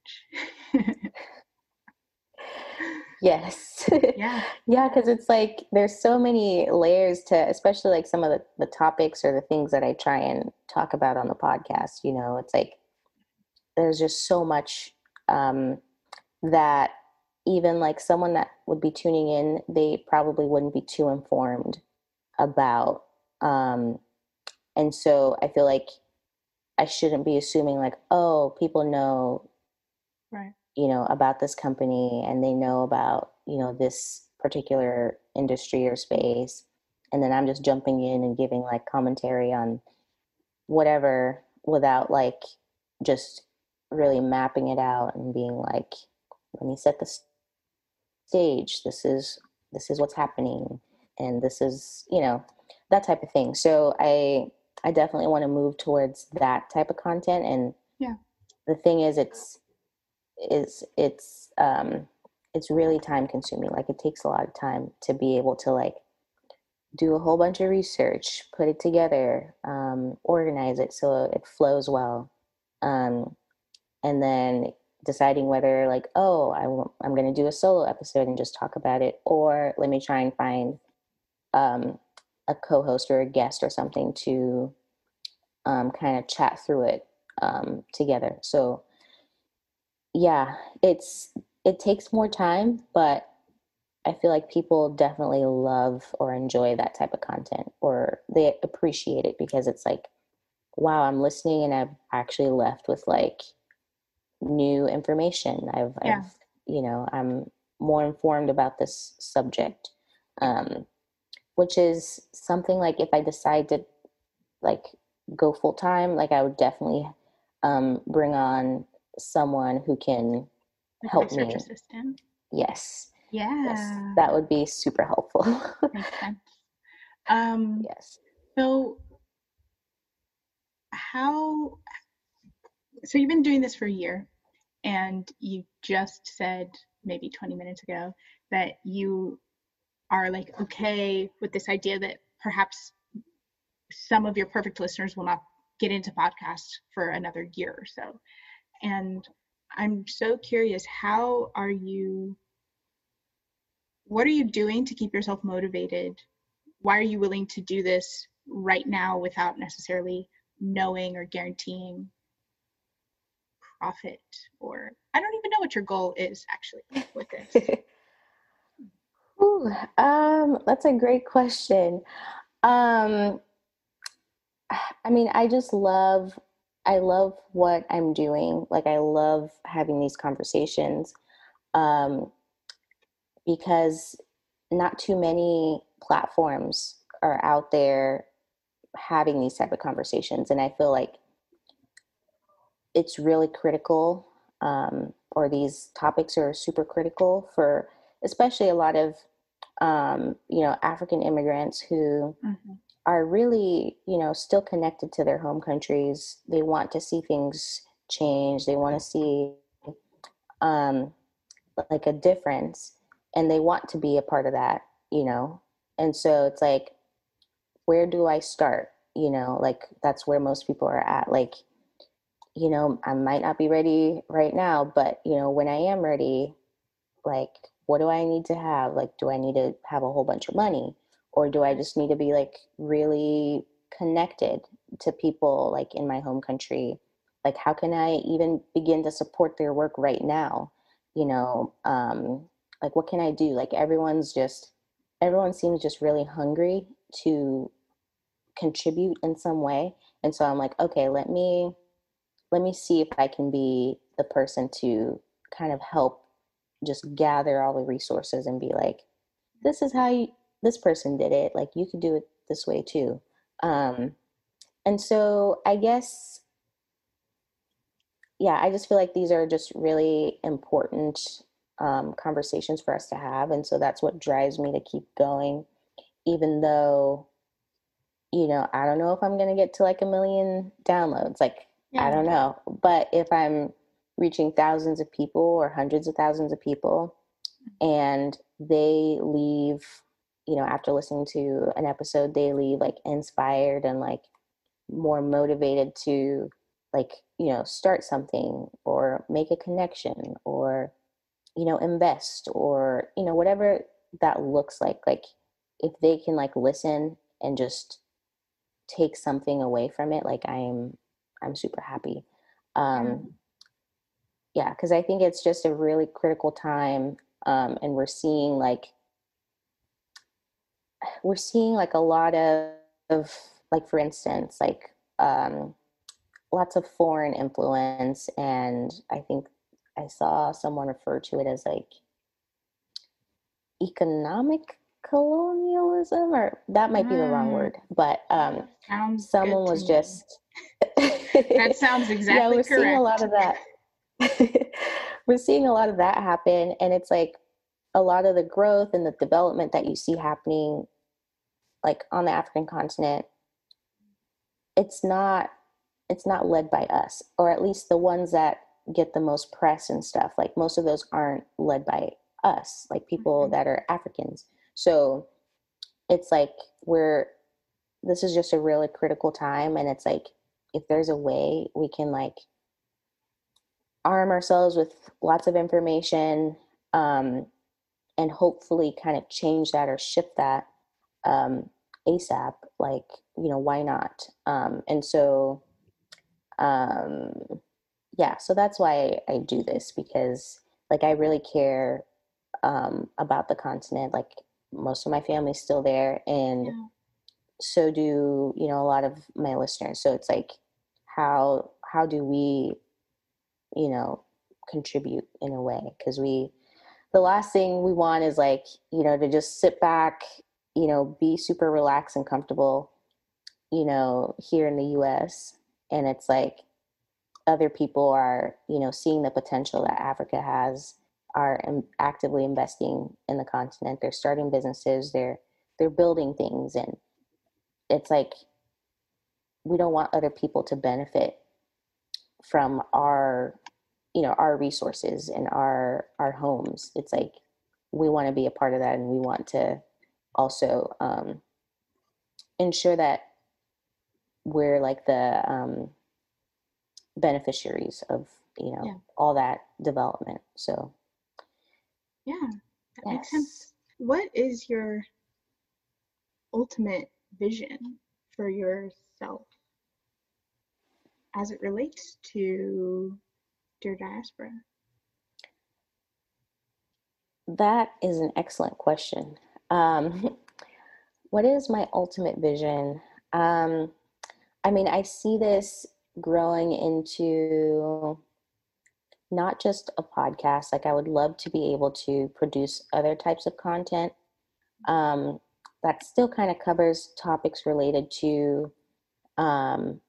[3.21, 3.89] Yes.
[4.17, 4.43] Yeah.
[4.67, 8.69] Yeah because it's like there's so many layers to especially like some of the, the
[8.69, 12.37] topics or the things that i try and talk about on the podcast you know
[12.37, 12.73] it's like
[13.75, 14.93] there's just so much
[15.27, 15.79] um,
[16.41, 16.91] that
[17.45, 21.79] even like someone that would be tuning in they probably wouldn't be too informed
[22.39, 23.03] about
[23.41, 23.99] um,
[24.75, 25.87] and so i feel like
[26.77, 29.49] i shouldn't be assuming like oh people know
[30.31, 30.53] right.
[30.75, 35.95] you know about this company and they know about you know this particular industry or
[35.95, 36.63] space
[37.13, 39.79] and then I'm just jumping in and giving like commentary on
[40.65, 42.41] whatever without like
[43.03, 43.43] just
[43.93, 45.93] really mapping it out and being like
[46.59, 47.19] let me set the
[48.25, 48.83] stage.
[48.83, 49.39] This is
[49.71, 50.79] this is what's happening
[51.19, 52.43] and this is you know
[52.91, 53.55] that type of thing.
[53.55, 54.45] So i
[54.83, 58.15] i definitely want to move towards that type of content and yeah.
[58.67, 59.59] the thing is it's
[60.51, 62.07] is it's um
[62.53, 63.71] it's really time consuming.
[63.71, 65.95] Like it takes a lot of time to be able to like
[66.95, 71.89] do a whole bunch of research put it together um, organize it so it flows
[71.89, 72.29] well.
[72.81, 73.35] Um,
[74.03, 74.67] and then
[75.05, 78.55] deciding whether like oh I w- i'm going to do a solo episode and just
[78.57, 80.79] talk about it or let me try and find
[81.53, 81.99] um,
[82.47, 84.73] a co-host or a guest or something to
[85.65, 87.05] um, kind of chat through it
[87.41, 88.37] um, together.
[88.41, 88.83] So
[90.13, 91.31] yeah it's
[91.65, 93.27] it takes more time but
[94.05, 99.25] i feel like people definitely love or enjoy that type of content or they appreciate
[99.25, 100.07] it because it's like
[100.77, 103.41] wow i'm listening and i've actually left with like
[104.43, 105.69] new information.
[105.73, 106.21] I've, yeah.
[106.25, 106.31] I've
[106.65, 109.89] you know, I'm more informed about this subject,
[110.41, 110.85] um,
[111.55, 113.85] which is something like if I decide to
[114.61, 114.83] like
[115.35, 117.09] go full time, like I would definitely
[117.63, 118.85] um, bring on
[119.17, 120.47] someone who can
[121.09, 121.53] help me.
[121.53, 122.21] Assistant.
[122.51, 123.09] Yes.
[123.31, 123.63] Yeah.
[123.65, 125.43] Yes, that would be super helpful.
[125.93, 126.39] Makes sense.
[127.29, 128.19] Um, yes.
[128.57, 128.99] So,
[130.91, 131.79] how?
[133.05, 134.27] So you've been doing this for a year
[134.83, 136.69] and you just said
[137.03, 138.13] maybe 20 minutes ago
[138.51, 139.39] that you
[140.11, 142.91] are like okay with this idea that perhaps
[143.91, 145.41] some of your perfect listeners will not
[145.79, 148.19] get into podcasts for another year or so.
[148.81, 149.27] And
[149.75, 152.37] i'm so curious how are you
[154.05, 156.19] what are you doing to keep yourself motivated?
[156.79, 160.27] Why are you willing to do this right now without necessarily
[160.59, 162.09] knowing or guaranteeing
[163.83, 164.21] profit
[164.61, 167.79] or I don't even know what your goal is actually with this.
[169.41, 172.01] Ooh, um, that's a great question.
[172.63, 173.41] Um,
[175.03, 176.39] I mean, I just love,
[176.85, 178.65] I love what I'm doing.
[178.69, 181.13] Like, I love having these conversations
[181.73, 182.31] um,
[183.45, 184.15] because
[184.71, 188.25] not too many platforms are out there
[188.95, 191.15] having these type of conversations, and I feel like
[192.93, 194.27] it's really critical,
[194.61, 197.89] um, or these topics are super critical for
[198.23, 199.15] especially a lot of
[199.81, 202.73] um, you know African immigrants who mm-hmm.
[203.05, 206.37] are really you know still connected to their home countries.
[206.47, 208.65] They want to see things change.
[208.65, 209.53] They want to see
[210.61, 211.13] um,
[211.89, 212.93] like a difference,
[213.35, 214.81] and they want to be a part of that.
[215.11, 215.61] You know,
[215.97, 216.91] and so it's like,
[217.85, 218.89] where do I start?
[219.15, 221.31] You know, like that's where most people are at.
[221.31, 221.53] Like
[222.55, 225.99] you know, I might not be ready right now, but you know, when I am
[225.99, 226.53] ready,
[227.25, 227.49] like
[227.85, 228.93] what do I need to have?
[228.93, 230.95] Like do I need to have a whole bunch of money
[231.31, 233.65] or do I just need to be like really
[233.97, 234.61] connected
[235.01, 236.99] to people like in my home country?
[237.43, 240.71] Like how can I even begin to support their work right now?
[241.15, 242.47] You know, um
[242.81, 243.51] like what can I do?
[243.51, 244.71] Like everyone's just
[245.21, 246.85] everyone seems just really hungry
[247.23, 247.71] to
[248.57, 249.95] contribute in some way.
[250.23, 251.71] And so I'm like, okay, let me
[252.53, 255.19] let me see if I can be the person to
[255.57, 256.21] kind of help
[256.85, 258.99] just gather all the resources and be like,
[259.63, 260.27] this is how you,
[260.61, 261.53] this person did it.
[261.55, 263.19] Like you could do it this way too.
[263.63, 264.11] Um,
[264.85, 266.41] and so I guess,
[268.39, 271.19] yeah, I just feel like these are just really important
[271.79, 273.49] um, conversations for us to have.
[273.49, 275.65] And so that's what drives me to keep going,
[276.27, 277.29] even though,
[278.31, 281.41] you know, I don't know if I'm going to get to like a million downloads.
[281.41, 282.07] Like yeah.
[282.07, 282.57] I don't know.
[282.81, 283.71] But if I'm
[284.17, 287.15] reaching thousands of people or hundreds of thousands of people
[287.81, 289.85] and they leave,
[290.47, 294.21] you know, after listening to an episode, they leave like inspired and like
[294.91, 296.49] more motivated to
[296.93, 300.91] like, you know, start something or make a connection or,
[301.55, 303.81] you know, invest or, you know, whatever
[304.21, 304.99] that looks like.
[305.07, 305.23] Like
[305.79, 307.99] if they can like listen and just
[308.87, 310.97] take something away from it, like I'm
[311.43, 312.23] I'm super happy.
[312.75, 313.33] Um,
[314.55, 318.85] yeah, because I think it's just a really critical time, um, and we're seeing like
[321.23, 322.71] we're seeing like a lot of,
[323.09, 323.31] of
[323.71, 325.73] like for instance like um,
[326.51, 329.47] lots of foreign influence, and I think
[329.97, 331.87] I saw someone refer to it as like
[333.81, 334.77] economic
[335.07, 337.53] colonialism or that might be the wrong Mm.
[337.53, 338.67] word but um
[339.19, 340.39] someone was just
[341.33, 342.67] That sounds exactly yeah we're correct.
[342.69, 343.57] seeing a lot of that
[345.27, 347.33] we're seeing a lot of that happen and it's like
[347.95, 350.85] a lot of the growth and the development that you see happening
[351.83, 353.25] like on the african continent
[354.75, 355.49] it's not
[356.09, 358.57] it's not led by us or at least the ones that
[358.95, 362.09] get the most press and stuff like most of those aren't led by
[362.43, 363.51] us like people Mhm.
[363.51, 365.27] that are africans so
[366.09, 366.51] it's like
[366.85, 367.27] we're
[368.01, 370.25] this is just a really critical time and it's like
[370.73, 372.35] if there's a way we can like
[374.05, 376.55] arm ourselves with lots of information
[376.93, 377.45] um,
[378.17, 380.67] and hopefully kind of change that or shift that
[381.25, 381.69] um,
[382.07, 383.05] asap like
[383.37, 385.63] you know why not um, and so
[386.59, 387.31] um,
[388.17, 390.59] yeah so that's why I, do this because
[390.89, 392.03] like i really care
[392.61, 394.29] um, about the continent like
[394.71, 396.85] most of my family's still there and Yeah.
[397.61, 400.51] so do you know a lot of my listeners so it's like
[401.15, 402.73] how how do we
[403.75, 404.23] you know
[404.69, 405.81] contribute in a way?
[405.97, 406.49] Because we
[407.13, 410.21] the last thing we want is like you know to just sit back
[410.75, 412.91] you know be super relaxed and comfortable
[413.71, 415.53] you know here in the us
[415.91, 416.57] and it's like
[417.45, 420.95] other people are you know seeing the potential that africa has
[421.35, 423.99] are im- actively investing in the continent.
[424.01, 425.11] They're starting businesses.
[425.11, 425.39] They're
[425.79, 426.97] they're building things and
[427.89, 428.31] it's like
[429.63, 431.37] we don't want other people to benefit
[432.43, 433.55] from our
[434.13, 437.33] you know our resources and our our homes it's like
[437.91, 439.81] we want to be a part of that and we want to
[440.35, 441.41] also um,
[442.59, 443.21] ensure that
[444.45, 445.89] we're like the um,
[447.17, 448.97] beneficiaries of you know Yeah.
[449.17, 450.91] all that development so
[452.25, 452.35] Yeah,
[452.97, 453.73] that makes sense.
[453.99, 455.03] What is your
[456.53, 457.09] ultimate
[457.39, 457.99] vision
[458.35, 459.47] for yourself
[461.35, 463.17] as it relates to
[463.81, 464.51] Dear Diaspora?
[467.47, 469.37] That is an excellent question.
[469.69, 470.37] Um,
[471.29, 473.01] what is my ultimate vision?
[473.33, 473.91] Um,
[474.63, 475.85] I mean, I see this
[476.21, 478.17] growing into
[479.31, 480.67] not just a podcast.
[480.71, 484.13] Like, I would love to be able to produce other types of content
[484.87, 485.39] um,
[485.83, 488.71] that still kind of covers topics related to
[489.37, 489.99] um,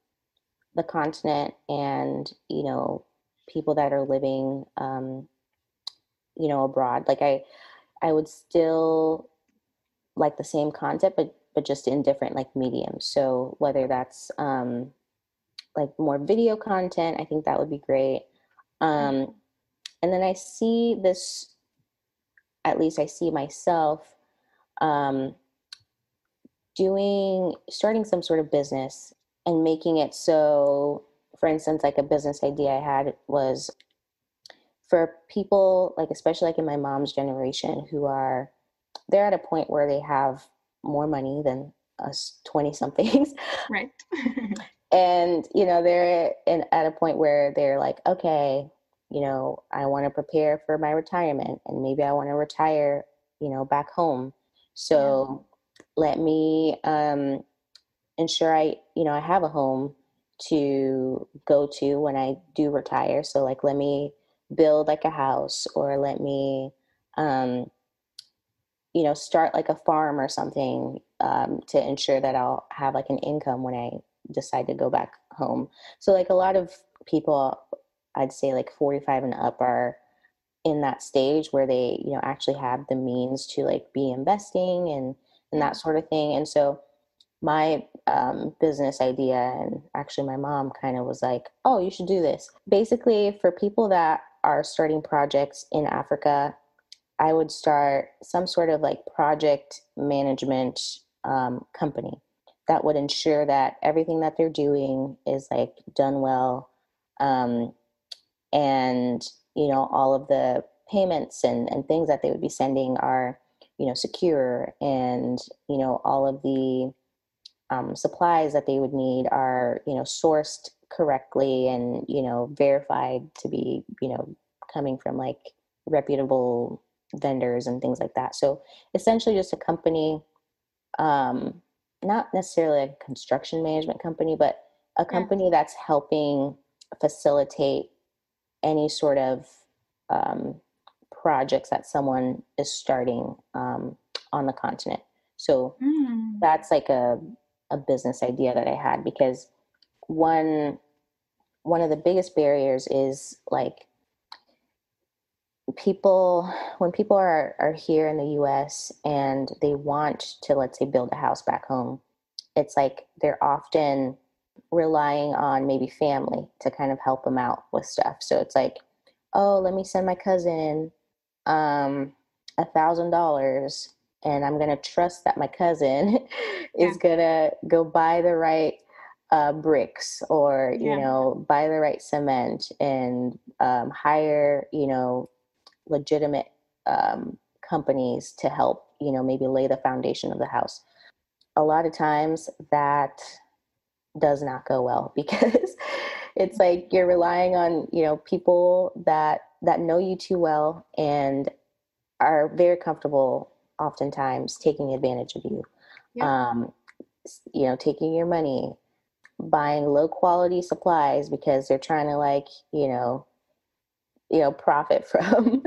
[0.75, 3.05] the continent and, you know,
[3.47, 5.27] people that are living, um,
[6.37, 7.05] you know, abroad.
[7.07, 7.43] Like, I,
[8.01, 9.29] I would still
[10.15, 13.05] like the same content, but but just in different like mediums.
[13.05, 14.91] So whether that's um,
[15.75, 18.23] like more video content, I think that would be great.
[18.81, 19.35] Um,
[20.03, 21.55] and then I see this,
[22.65, 24.05] at least I see myself
[24.81, 25.33] um,
[26.75, 29.13] doing starting some sort of business
[29.45, 31.03] and making it so.
[31.39, 33.69] For instance, like a business idea I had was
[34.89, 38.51] for people like especially like in my mom's generation who are
[39.09, 40.43] they're at a point where they have
[40.83, 43.33] more money than us 20 somethings
[43.69, 43.91] Right.
[44.91, 48.67] and you know they're in, at a point where they're like okay
[49.09, 53.03] you know i want to prepare for my retirement and maybe i want to retire
[53.39, 54.33] you know back home
[54.73, 55.45] so
[55.97, 57.43] let me um
[58.17, 59.93] ensure i you know i have a home
[60.39, 64.11] to go to when i do retire so like let me
[64.53, 66.69] build like a house or let me
[67.17, 67.69] um
[68.93, 73.09] you know start like a farm or something um, to ensure that i'll have like
[73.09, 73.89] an income when i
[74.31, 75.69] decide to go back home.
[75.99, 76.73] So like a lot of
[77.05, 77.59] people
[78.15, 79.97] i'd say like 45 and up are
[80.63, 84.89] in that stage where they you know actually have the means to like be investing
[84.89, 85.15] and
[85.51, 86.79] and that sort of thing and so
[87.45, 92.07] my um, business idea and actually my mom kind of was like oh you should
[92.07, 92.49] do this.
[92.67, 96.55] Basically for people that are starting projects in africa
[97.19, 102.21] i would start some sort of like project management um, company
[102.67, 106.69] that would ensure that everything that they're doing is like done well
[107.19, 107.73] um,
[108.53, 109.23] and
[109.55, 113.39] you know all of the payments and, and things that they would be sending are
[113.79, 116.93] you know secure and you know all of the
[117.69, 123.23] um, supplies that they would need are you know sourced correctly and you know verified
[123.35, 124.35] to be you know
[124.73, 125.39] coming from like
[125.87, 126.81] reputable
[127.15, 128.61] vendors and things like that so
[128.93, 130.21] essentially just a company
[130.99, 131.61] um,
[132.03, 134.59] not necessarily a construction management company but
[134.97, 136.55] a company that's helping
[137.01, 137.87] facilitate
[138.63, 139.47] any sort of
[140.09, 140.55] um,
[141.11, 143.97] projects that someone is starting um,
[144.31, 145.01] on the continent.
[145.37, 146.39] So Mm.
[146.39, 147.19] that's like a
[147.71, 149.47] a business idea that I had because
[150.07, 150.79] one
[151.63, 153.87] one of the biggest barriers is like
[155.77, 160.85] people when people are are here in the US and they want to let's say
[160.85, 161.99] build a house back home
[162.55, 164.17] it's like they're often
[164.71, 168.17] relying on maybe family to kind of help them out with stuff.
[168.21, 168.77] So it's like
[169.33, 170.91] oh let me send my cousin
[171.45, 172.13] um
[172.57, 173.94] a thousand dollars
[174.25, 176.27] and i'm gonna trust that my cousin
[176.77, 178.75] is gonna go buy the right
[179.31, 180.97] uh, bricks or you Yeah.
[180.97, 185.29] know buy the right cement and um, hire you know
[185.87, 186.47] legitimate
[186.85, 190.83] um, companies to help you know maybe lay the foundation of the house
[191.55, 193.19] a lot of times that
[194.19, 195.75] does not go well because
[196.35, 201.49] it's like you're relying on you know people that that know you too well and
[202.19, 205.63] are very comfortable oftentimes taking advantage of you
[206.13, 206.49] Yeah.
[206.51, 206.71] um
[207.53, 208.73] you know taking your money
[209.39, 213.25] buying low quality supplies because they're trying to like you know
[214.29, 215.63] you know profit from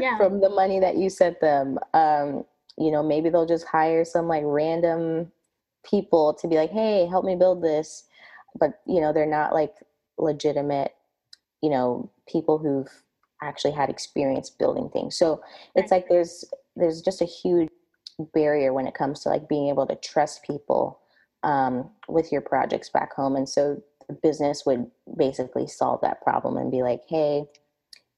[0.00, 0.16] Yeah.
[0.16, 2.44] from the money that you sent them um
[2.78, 5.30] you know maybe they'll just hire some like random
[5.84, 8.04] people to be like hey help me build this
[8.58, 9.74] but you know they're not like
[10.18, 10.94] legitimate
[11.62, 13.02] you know people who've
[13.42, 15.16] actually had experience building things.
[15.16, 15.42] So
[15.74, 16.44] it's like there's
[16.76, 17.68] there's just a huge
[18.32, 21.00] barrier when it comes to like being able to trust people
[21.42, 23.36] um, with your projects back home.
[23.36, 27.44] And so the business would basically solve that problem and be like hey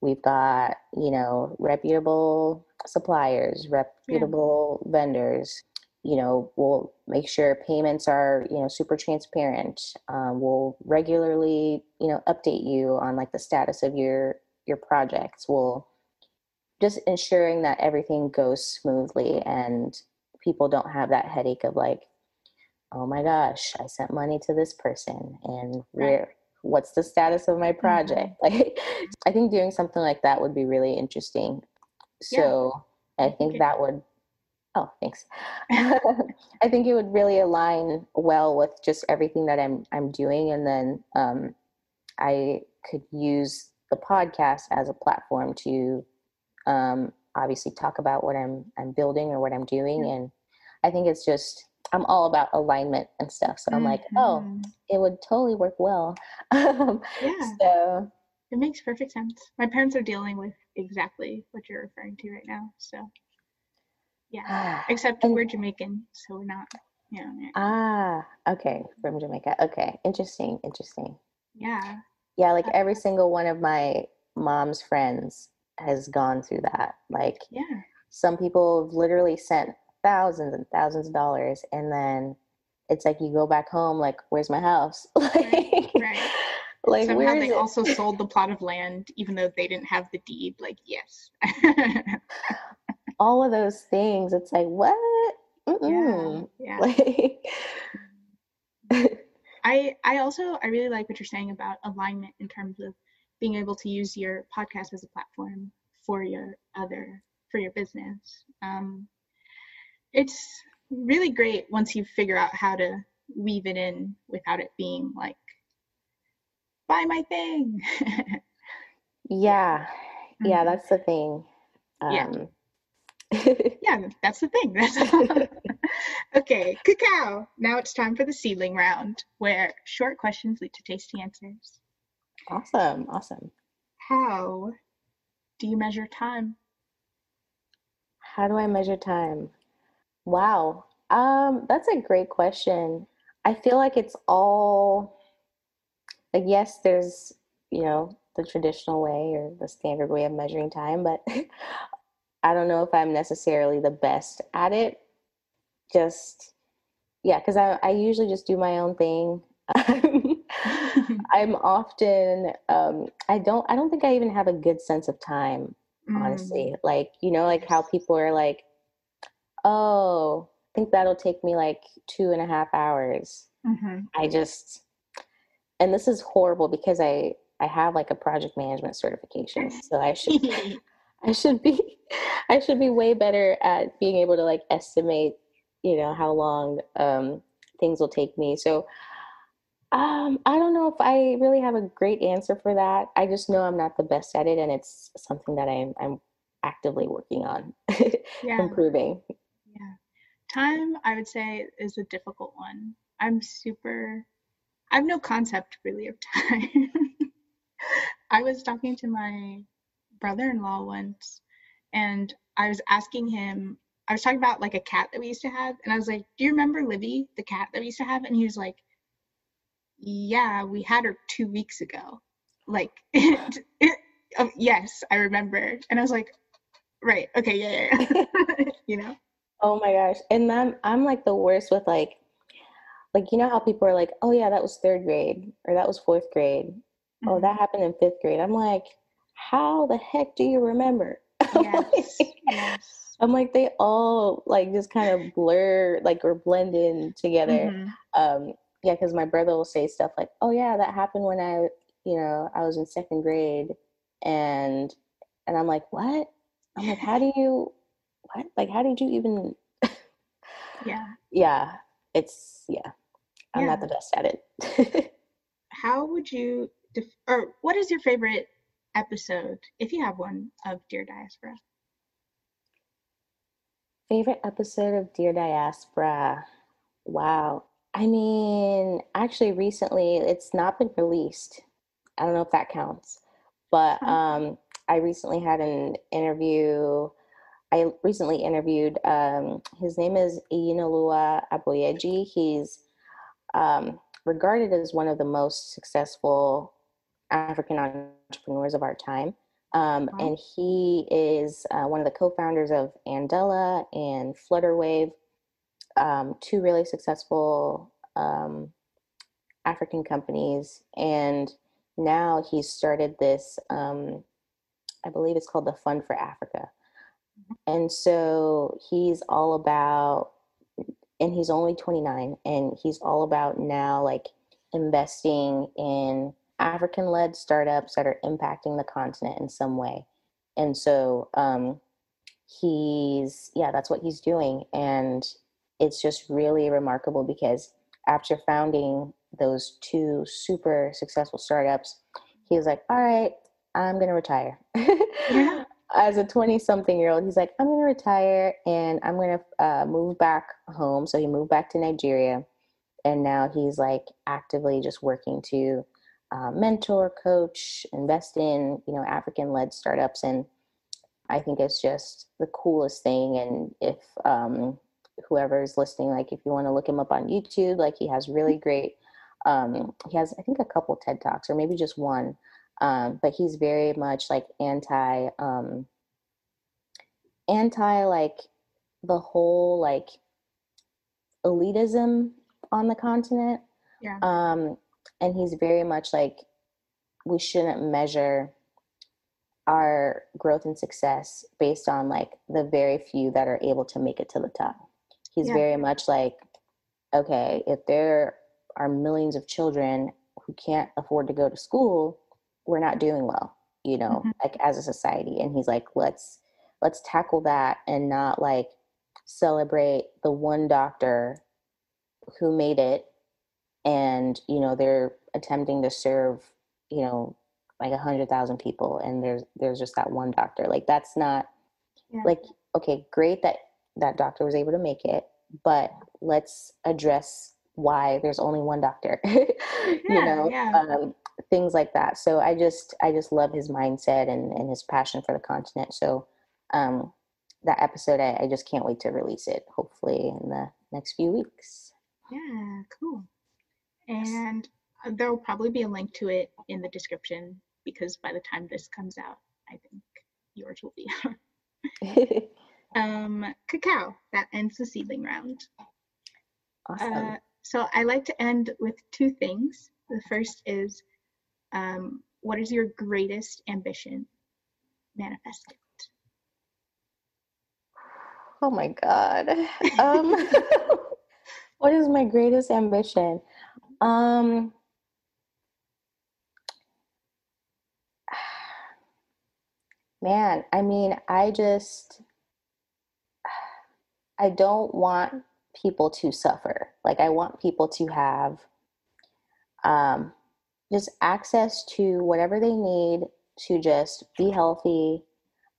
[0.01, 5.63] we've got you know reputable suppliers reputable vendors.
[6.03, 9.81] You know we'll make sure payments are you know super transparent.
[10.09, 15.47] Um, we'll regularly you know update you on like the status of your your projects
[15.49, 15.87] we'll
[16.81, 20.01] just ensuring that everything goes smoothly and
[20.43, 22.01] people don't have that headache of like
[22.93, 26.35] oh my gosh i sent money to this person and where
[26.65, 28.35] what's the status of my project?
[28.43, 28.79] Like
[29.27, 31.63] i think doing something like that would be really interesting.
[32.23, 32.85] So
[33.19, 34.03] I i think think that would
[34.75, 35.27] oh thanks.
[35.71, 40.67] I think it would really align well with just everything that i'm i'm doing and
[40.67, 41.55] then um
[42.19, 46.05] i could use the podcast as a platform to
[46.67, 50.31] um obviously talk about what i'm i'm building or what i'm doing and
[50.85, 54.63] i think it's just i'm all about alignment and stuff so i'm like oh Mhm.
[54.89, 56.15] it would totally work well
[56.51, 57.51] um, Yeah.
[57.61, 57.73] so
[58.51, 59.35] It makes perfect sense.
[59.59, 62.63] My parents are dealing with exactly what you're referring to right now.
[62.79, 62.97] So,
[64.31, 64.83] yeah.
[64.89, 66.69] Except And- we're Jamaican, so we're not,
[67.11, 67.51] you know, yeah.
[67.57, 68.17] ah
[68.55, 71.11] okay from jamaica okay interesting interesting
[71.67, 71.97] yeah.
[72.37, 74.05] Yeah like every single one of my
[74.37, 77.63] mom's friends has gone through that like Yeah.
[78.11, 79.71] some people have literally sent
[80.03, 82.37] thousands and thousands of dollars and then
[82.89, 85.35] it's like you go back home like where's my house like
[85.97, 86.31] right.
[86.87, 87.55] like Somehow they it?
[87.55, 90.55] also sold the plot of land, even though they didn't have the deed.
[90.61, 91.31] Like, yes.
[93.21, 94.95] all of those things it's like what
[95.69, 96.49] Mm-mm.
[96.59, 96.79] yeah.
[96.79, 96.97] like
[98.93, 99.07] mm-hmm.
[99.65, 102.95] I I also I really like what you're saying about alignment in terms of
[103.41, 105.73] being able to use your podcast as a platform
[106.07, 108.45] for your other for your business.
[108.63, 109.09] Um,
[110.13, 110.39] it's
[110.91, 112.99] really great once you figure out how to
[113.37, 115.37] weave it in without it being like
[116.89, 117.81] buy my thing.
[119.31, 119.87] yeah
[120.43, 120.65] yeah Mhm.
[120.65, 121.45] that's the thing
[122.09, 122.27] Yeah.
[122.27, 122.49] um
[123.83, 124.73] yeah, that's the thing.
[124.75, 124.97] That's
[126.37, 126.77] okay.
[126.85, 127.49] Cacao.
[127.59, 131.81] Now it's time for the seedling round, where short questions lead to tasty answers.
[132.51, 133.51] awesome awesome
[134.09, 134.73] How
[135.59, 136.57] do you measure time?
[138.19, 139.51] How do I measure time?
[140.25, 140.87] Wow.
[141.11, 143.07] Um, that's a great question.
[143.45, 145.19] I feel like it's all
[146.33, 147.33] like yes, there's,
[147.71, 151.23] you know, the traditional way or the standard way of measuring time, but
[152.43, 154.99] I don't know if I'm necessarily the best at it.
[155.93, 156.53] Just
[157.25, 159.43] yeah, because I, I usually just do my own thing.
[161.33, 165.21] I'm often um, I don't I don't think I even have a good sense of
[165.21, 165.75] time
[166.11, 166.75] Mm, honestly.
[166.85, 168.65] Like, you know, like how people are like,
[169.65, 173.49] oh, I think that'll take me like two and a half hours.
[173.65, 174.09] mhm.
[174.17, 174.83] I just,
[175.81, 179.71] and this is horrible because I, I have like a project management certification.
[179.83, 180.37] So I should,
[181.25, 181.81] I should be,
[182.51, 185.35] I should be way better at being able to like estimate,
[185.85, 187.43] you know, how long um,
[187.79, 188.57] things will take me.
[188.57, 188.87] So
[189.93, 193.09] um, I don't know if I really have a great answer for that.
[193.15, 196.21] I just know I'm not the best at it, and it's something that I'm I'm
[196.65, 197.75] actively working on
[198.43, 199.21] yeah, improving.
[199.29, 199.95] yeah.
[200.53, 202.95] time, I would say, is a difficult one.
[203.21, 204.27] I'm super,
[204.91, 206.17] I have no concept really of
[206.49, 206.93] time.
[208.31, 209.61] I was talking to my
[210.21, 211.43] brother in law once,
[211.93, 213.79] and I was asking him,
[214.09, 216.09] I was talking about like a cat that we used to have, and I was
[216.09, 218.25] like, Do you remember Livy, the cat that we used to have?
[218.25, 218.77] And he was like,
[219.99, 222.21] Yeah, we had her two weeks ago.
[222.67, 223.99] Like, it, it,
[224.39, 225.79] oh, yes, I remember.
[225.91, 226.35] And I was like,
[227.03, 228.25] Right, okay, yeah, yeah,
[228.57, 228.65] yeah.
[228.87, 229.17] you know?
[229.61, 230.17] Oh my gosh.
[230.31, 232.17] And I'm I'm like the worst with like
[233.15, 235.87] like you know how people are like, "Oh yeah, that was 3rd grade or that
[235.87, 237.29] was 4th grade." Mm-hmm.
[237.29, 237.59] Oh, that mm-hmm.
[237.59, 238.41] happened in 5th grade.
[238.41, 238.85] I'm like,
[239.35, 241.21] "How the heck do you remember?"
[241.55, 242.19] Yes.
[242.51, 243.04] yes.
[243.21, 247.73] I'm like they all like just kind of blur like or blend in together.
[247.73, 248.21] Mm-hmm.
[248.21, 251.69] Um yeah, cuz my brother will say stuff like, "Oh yeah, that happened when I,
[252.05, 253.69] you know, I was in 2nd grade."
[254.23, 254.95] And
[255.47, 256.31] and I'm like, "What?"
[256.77, 257.73] I'm like, "How do you
[258.33, 258.47] what?
[258.57, 259.55] Like, how did you even?
[260.85, 261.07] yeah.
[261.31, 261.73] Yeah.
[262.15, 262.93] It's, yeah.
[263.55, 263.71] I'm yeah.
[263.71, 265.13] not the best at it.
[265.71, 268.47] how would you, def- or what is your favorite
[268.95, 271.57] episode, if you have one, of Dear Diaspora?
[274.09, 276.45] Favorite episode of Dear Diaspora?
[277.05, 277.65] Wow.
[277.95, 281.63] I mean, actually, recently it's not been released.
[282.19, 283.21] I don't know if that counts,
[283.71, 287.09] but um, I recently had an interview
[287.75, 292.25] I recently interviewed, um, his name is Iyinoluwa Aboyeji.
[292.25, 292.79] He's
[293.53, 296.73] um, regarded as one of the most successful
[297.33, 299.35] African entrepreneurs of our time.
[299.75, 300.29] Um, wow.
[300.29, 305.11] And he is uh, one of the co founders of Andela and Flutterwave,
[305.97, 308.73] um, two really successful um,
[309.65, 310.83] African companies.
[310.97, 311.51] And
[311.99, 314.23] now he's started this, um,
[315.05, 316.71] I believe it's called the Fund for Africa.
[317.67, 320.31] And so he's all about,
[321.19, 324.29] and he's only 29, and he's all about now like
[324.73, 326.33] investing in
[326.65, 330.05] African led startups that are impacting the continent in some way.
[330.57, 331.81] And so um,
[332.61, 334.65] he's, yeah, that's what he's doing.
[334.73, 335.23] And
[335.79, 337.73] it's just really remarkable because
[338.09, 342.01] after founding those two super successful startups,
[342.49, 343.33] he was like, all right,
[343.75, 344.59] I'm going to retire.
[345.31, 349.15] yeah as a 20 something year old, he's like, I'm going to retire and I'm
[349.17, 351.07] going to uh, move back home.
[351.07, 352.45] So he moved back to Nigeria.
[353.05, 355.85] And now he's like actively just working to
[356.35, 360.25] uh, mentor, coach, invest in, you know, African led startups.
[360.25, 360.45] And
[361.31, 363.39] I think it's just the coolest thing.
[363.39, 364.79] And if um,
[365.29, 368.09] whoever is listening, like if you want to look him up on YouTube, like he
[368.09, 368.97] has really great,
[369.47, 372.37] um, he has, I think, a couple TED Talks or maybe just one
[372.81, 375.87] um, but he's very much like anti um,
[377.49, 378.37] anti like
[379.03, 380.09] the whole like
[381.45, 382.31] elitism
[382.73, 383.61] on the continent.
[384.03, 384.19] Yeah.
[384.23, 384.77] Um,
[385.21, 386.39] and he's very much like
[387.25, 388.51] we shouldn't measure
[389.67, 394.21] our growth and success based on like the very few that are able to make
[394.21, 394.77] it to the top.
[395.35, 395.55] He's yeah.
[395.55, 396.35] very much like,
[397.15, 398.35] okay, if there
[398.77, 400.13] are millions of children
[400.43, 402.19] who can't afford to go to school,
[402.67, 404.31] we're not doing well you know mm-hmm.
[404.43, 406.41] like as a society and he's like let's
[406.83, 408.69] let's tackle that and not like
[409.27, 411.37] celebrate the one doctor
[412.41, 413.05] who made it
[413.85, 416.41] and you know they're attempting to serve
[416.91, 417.37] you know
[417.81, 421.47] like a hundred thousand people and there's there's just that one doctor like that's not
[422.11, 422.23] yeah.
[422.25, 422.43] like
[422.75, 423.57] okay great that
[423.97, 425.25] that doctor was able to make it
[425.63, 429.47] but let's address why there's only one doctor yeah,
[430.09, 430.73] you know yeah.
[430.89, 431.15] um,
[431.51, 432.19] things like that.
[432.19, 435.95] So I just I just love his mindset and, and his passion for the continent.
[435.95, 436.27] So
[436.73, 437.13] um,
[437.65, 441.29] that episode I, I just can't wait to release it, hopefully in the next few
[441.29, 441.93] weeks.
[442.31, 443.25] Yeah, cool.
[444.09, 444.69] And
[445.05, 448.67] uh, there'll probably be a link to it in the description because by the time
[448.71, 449.39] this comes out,
[449.69, 450.03] I think
[450.55, 452.49] yours will be out.
[452.97, 455.61] um, cacao, that ends the seedling round.
[456.89, 457.13] Awesome.
[457.13, 459.91] Uh, so I like to end with two things.
[460.11, 461.03] The first is
[461.73, 464.27] um, what is your greatest ambition?
[465.17, 465.79] Manifest it.
[468.63, 469.49] Oh my God.
[469.99, 470.35] Um,
[471.79, 473.41] what is my greatest ambition?
[474.05, 474.75] Um,
[480.21, 482.21] man, I mean, I just,
[484.39, 485.43] I don't want
[485.81, 486.89] people to suffer.
[487.03, 488.59] Like, I want people to have
[489.85, 490.33] um,
[490.93, 493.21] just access to whatever they need
[493.69, 495.23] to just be healthy,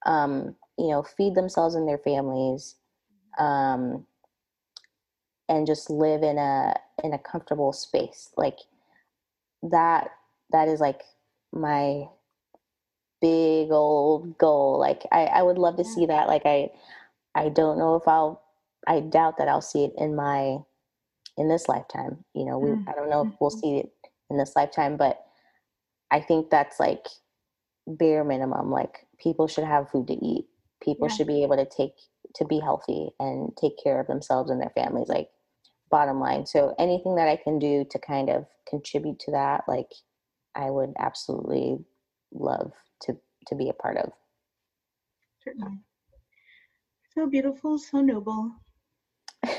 [0.07, 2.75] um, you know, feed themselves and their families,
[3.37, 4.07] um,
[5.49, 6.73] and just live in a
[7.03, 8.59] in a comfortable space like
[9.63, 10.11] that
[10.51, 11.03] that is like
[11.53, 12.05] my
[13.21, 16.69] big old goal like i i would love to see that like i
[17.35, 18.41] i don't know if i'll
[18.87, 20.57] i doubt that i'll see it in my
[21.37, 23.59] in this lifetime you know we i don't know if we'll Mhm.
[23.61, 23.91] see it
[24.29, 25.25] in this lifetime but
[26.11, 27.07] i think that's like
[27.87, 30.45] bare minimum like people should have food to eat
[30.83, 31.15] people Yeah.
[31.15, 31.93] should be able to take
[32.35, 35.29] to be healthy and take care of themselves and their families like
[35.91, 39.91] bottom line so anything that i can do to kind of contribute to that like
[40.55, 41.77] i would absolutely
[42.33, 42.71] love
[43.01, 43.15] to
[43.47, 44.11] to be a part of
[45.43, 45.77] Certainly.
[47.13, 48.51] So beautiful, so noble.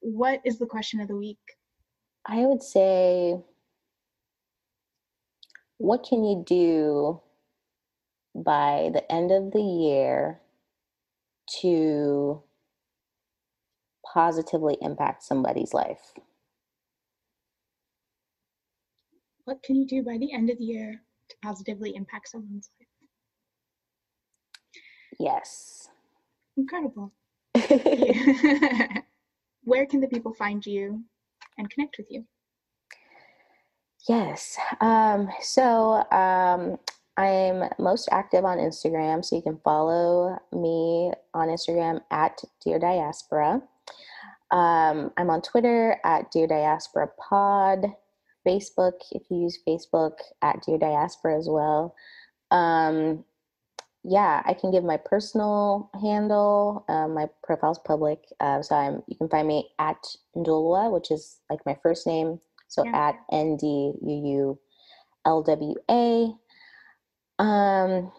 [0.00, 1.38] What is the question of the week?
[2.26, 3.36] i would say
[5.78, 7.20] what can you do
[8.34, 10.40] by the end of the year
[11.60, 12.42] to
[14.12, 16.12] positively impact somebody's life
[19.44, 21.00] What can you do by the end of the year
[21.30, 22.88] to positively impact someone's life?
[25.18, 25.88] yes
[26.56, 27.12] Incredible.
[29.64, 31.02] Where can the people find you
[31.58, 32.24] and connect with you?
[34.08, 34.56] Yes.
[34.80, 36.78] Um, so um,
[37.16, 43.62] I'm most active on Instagram, so you can follow me on Instagram at Dear Diaspora.
[44.56, 47.92] Um, I'm on Twitter at Dear Diaspora Pod.
[48.46, 51.94] Facebook, if you use Facebook, at Dear Diaspora as well.
[52.50, 53.24] Um,
[54.02, 56.86] yeah, I can give my personal handle.
[56.88, 59.02] Um, my profile's public, uh, so I'm.
[59.08, 60.02] You can find me at
[60.36, 62.40] Ndulwa, which is like my first name.
[62.68, 63.08] So Yeah.
[63.08, 64.58] at N D U U
[65.26, 66.32] L W A.
[67.38, 68.10] Um,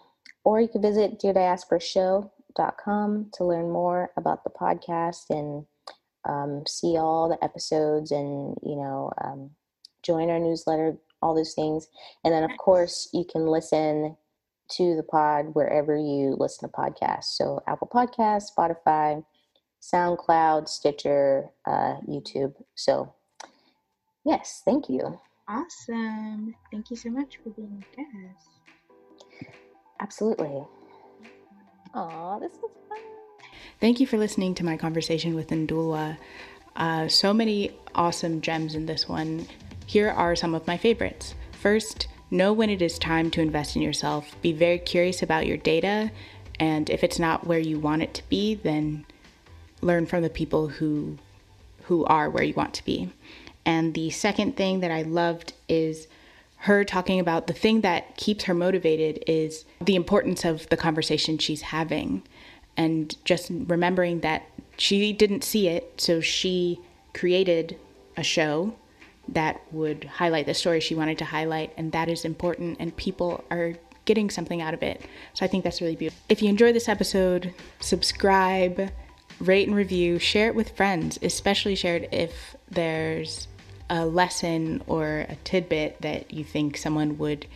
[0.44, 5.66] or you can visit deardiasporashow.com to learn more about the podcast and
[6.28, 9.52] um, see all the episodes and you know um,
[10.04, 11.88] join our newsletter, all those things.
[12.24, 14.16] And then of course you can listen
[14.72, 17.36] to the pod wherever you listen to podcasts.
[17.36, 19.24] So Apple Podcasts, Spotify,
[19.82, 22.54] SoundCloud, Stitcher, uh, YouTube.
[22.76, 23.14] So
[24.26, 25.20] yes, thank you.
[25.50, 26.54] Awesome.
[26.72, 28.50] Thank you so much for being a guest.
[30.02, 30.64] Absolutely.
[31.94, 32.87] Aw, this was fun.
[33.80, 36.18] Thank you for listening to my conversation with Ndulwa.
[36.76, 39.46] Uh, so many awesome gems in this one.
[39.86, 41.36] Here are some of my favorites.
[41.52, 44.36] First, know when it is time to invest in yourself.
[44.42, 46.10] Be very curious about your data,
[46.60, 49.06] and if it's not where you want it to be, then
[49.82, 51.20] learn from the people who
[51.84, 53.12] who are where you want to be.
[53.64, 56.08] And the second thing that I loved is
[56.62, 61.38] her talking about the thing that keeps her motivated is the importance of the conversation
[61.38, 62.24] she's having
[62.78, 64.44] and just remembering that
[64.78, 66.80] she didn't see it, so she
[67.14, 67.78] created
[68.16, 68.76] a show
[69.28, 73.44] that would highlight the story she wanted to highlight, and that is important, and people
[73.52, 73.74] are
[74.06, 75.02] getting something out of it.
[75.34, 76.24] So I think that's really beautiful.
[76.30, 78.92] If you enjoyed this episode, subscribe,
[79.40, 83.48] rate and review, share it with friends, especially share it if there's
[83.90, 87.48] a lesson or a tidbit that you think someone would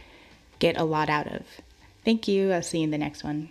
[0.59, 1.41] get a lot out of.
[2.03, 2.51] Thank you.
[2.51, 3.49] I'll see you in the next one.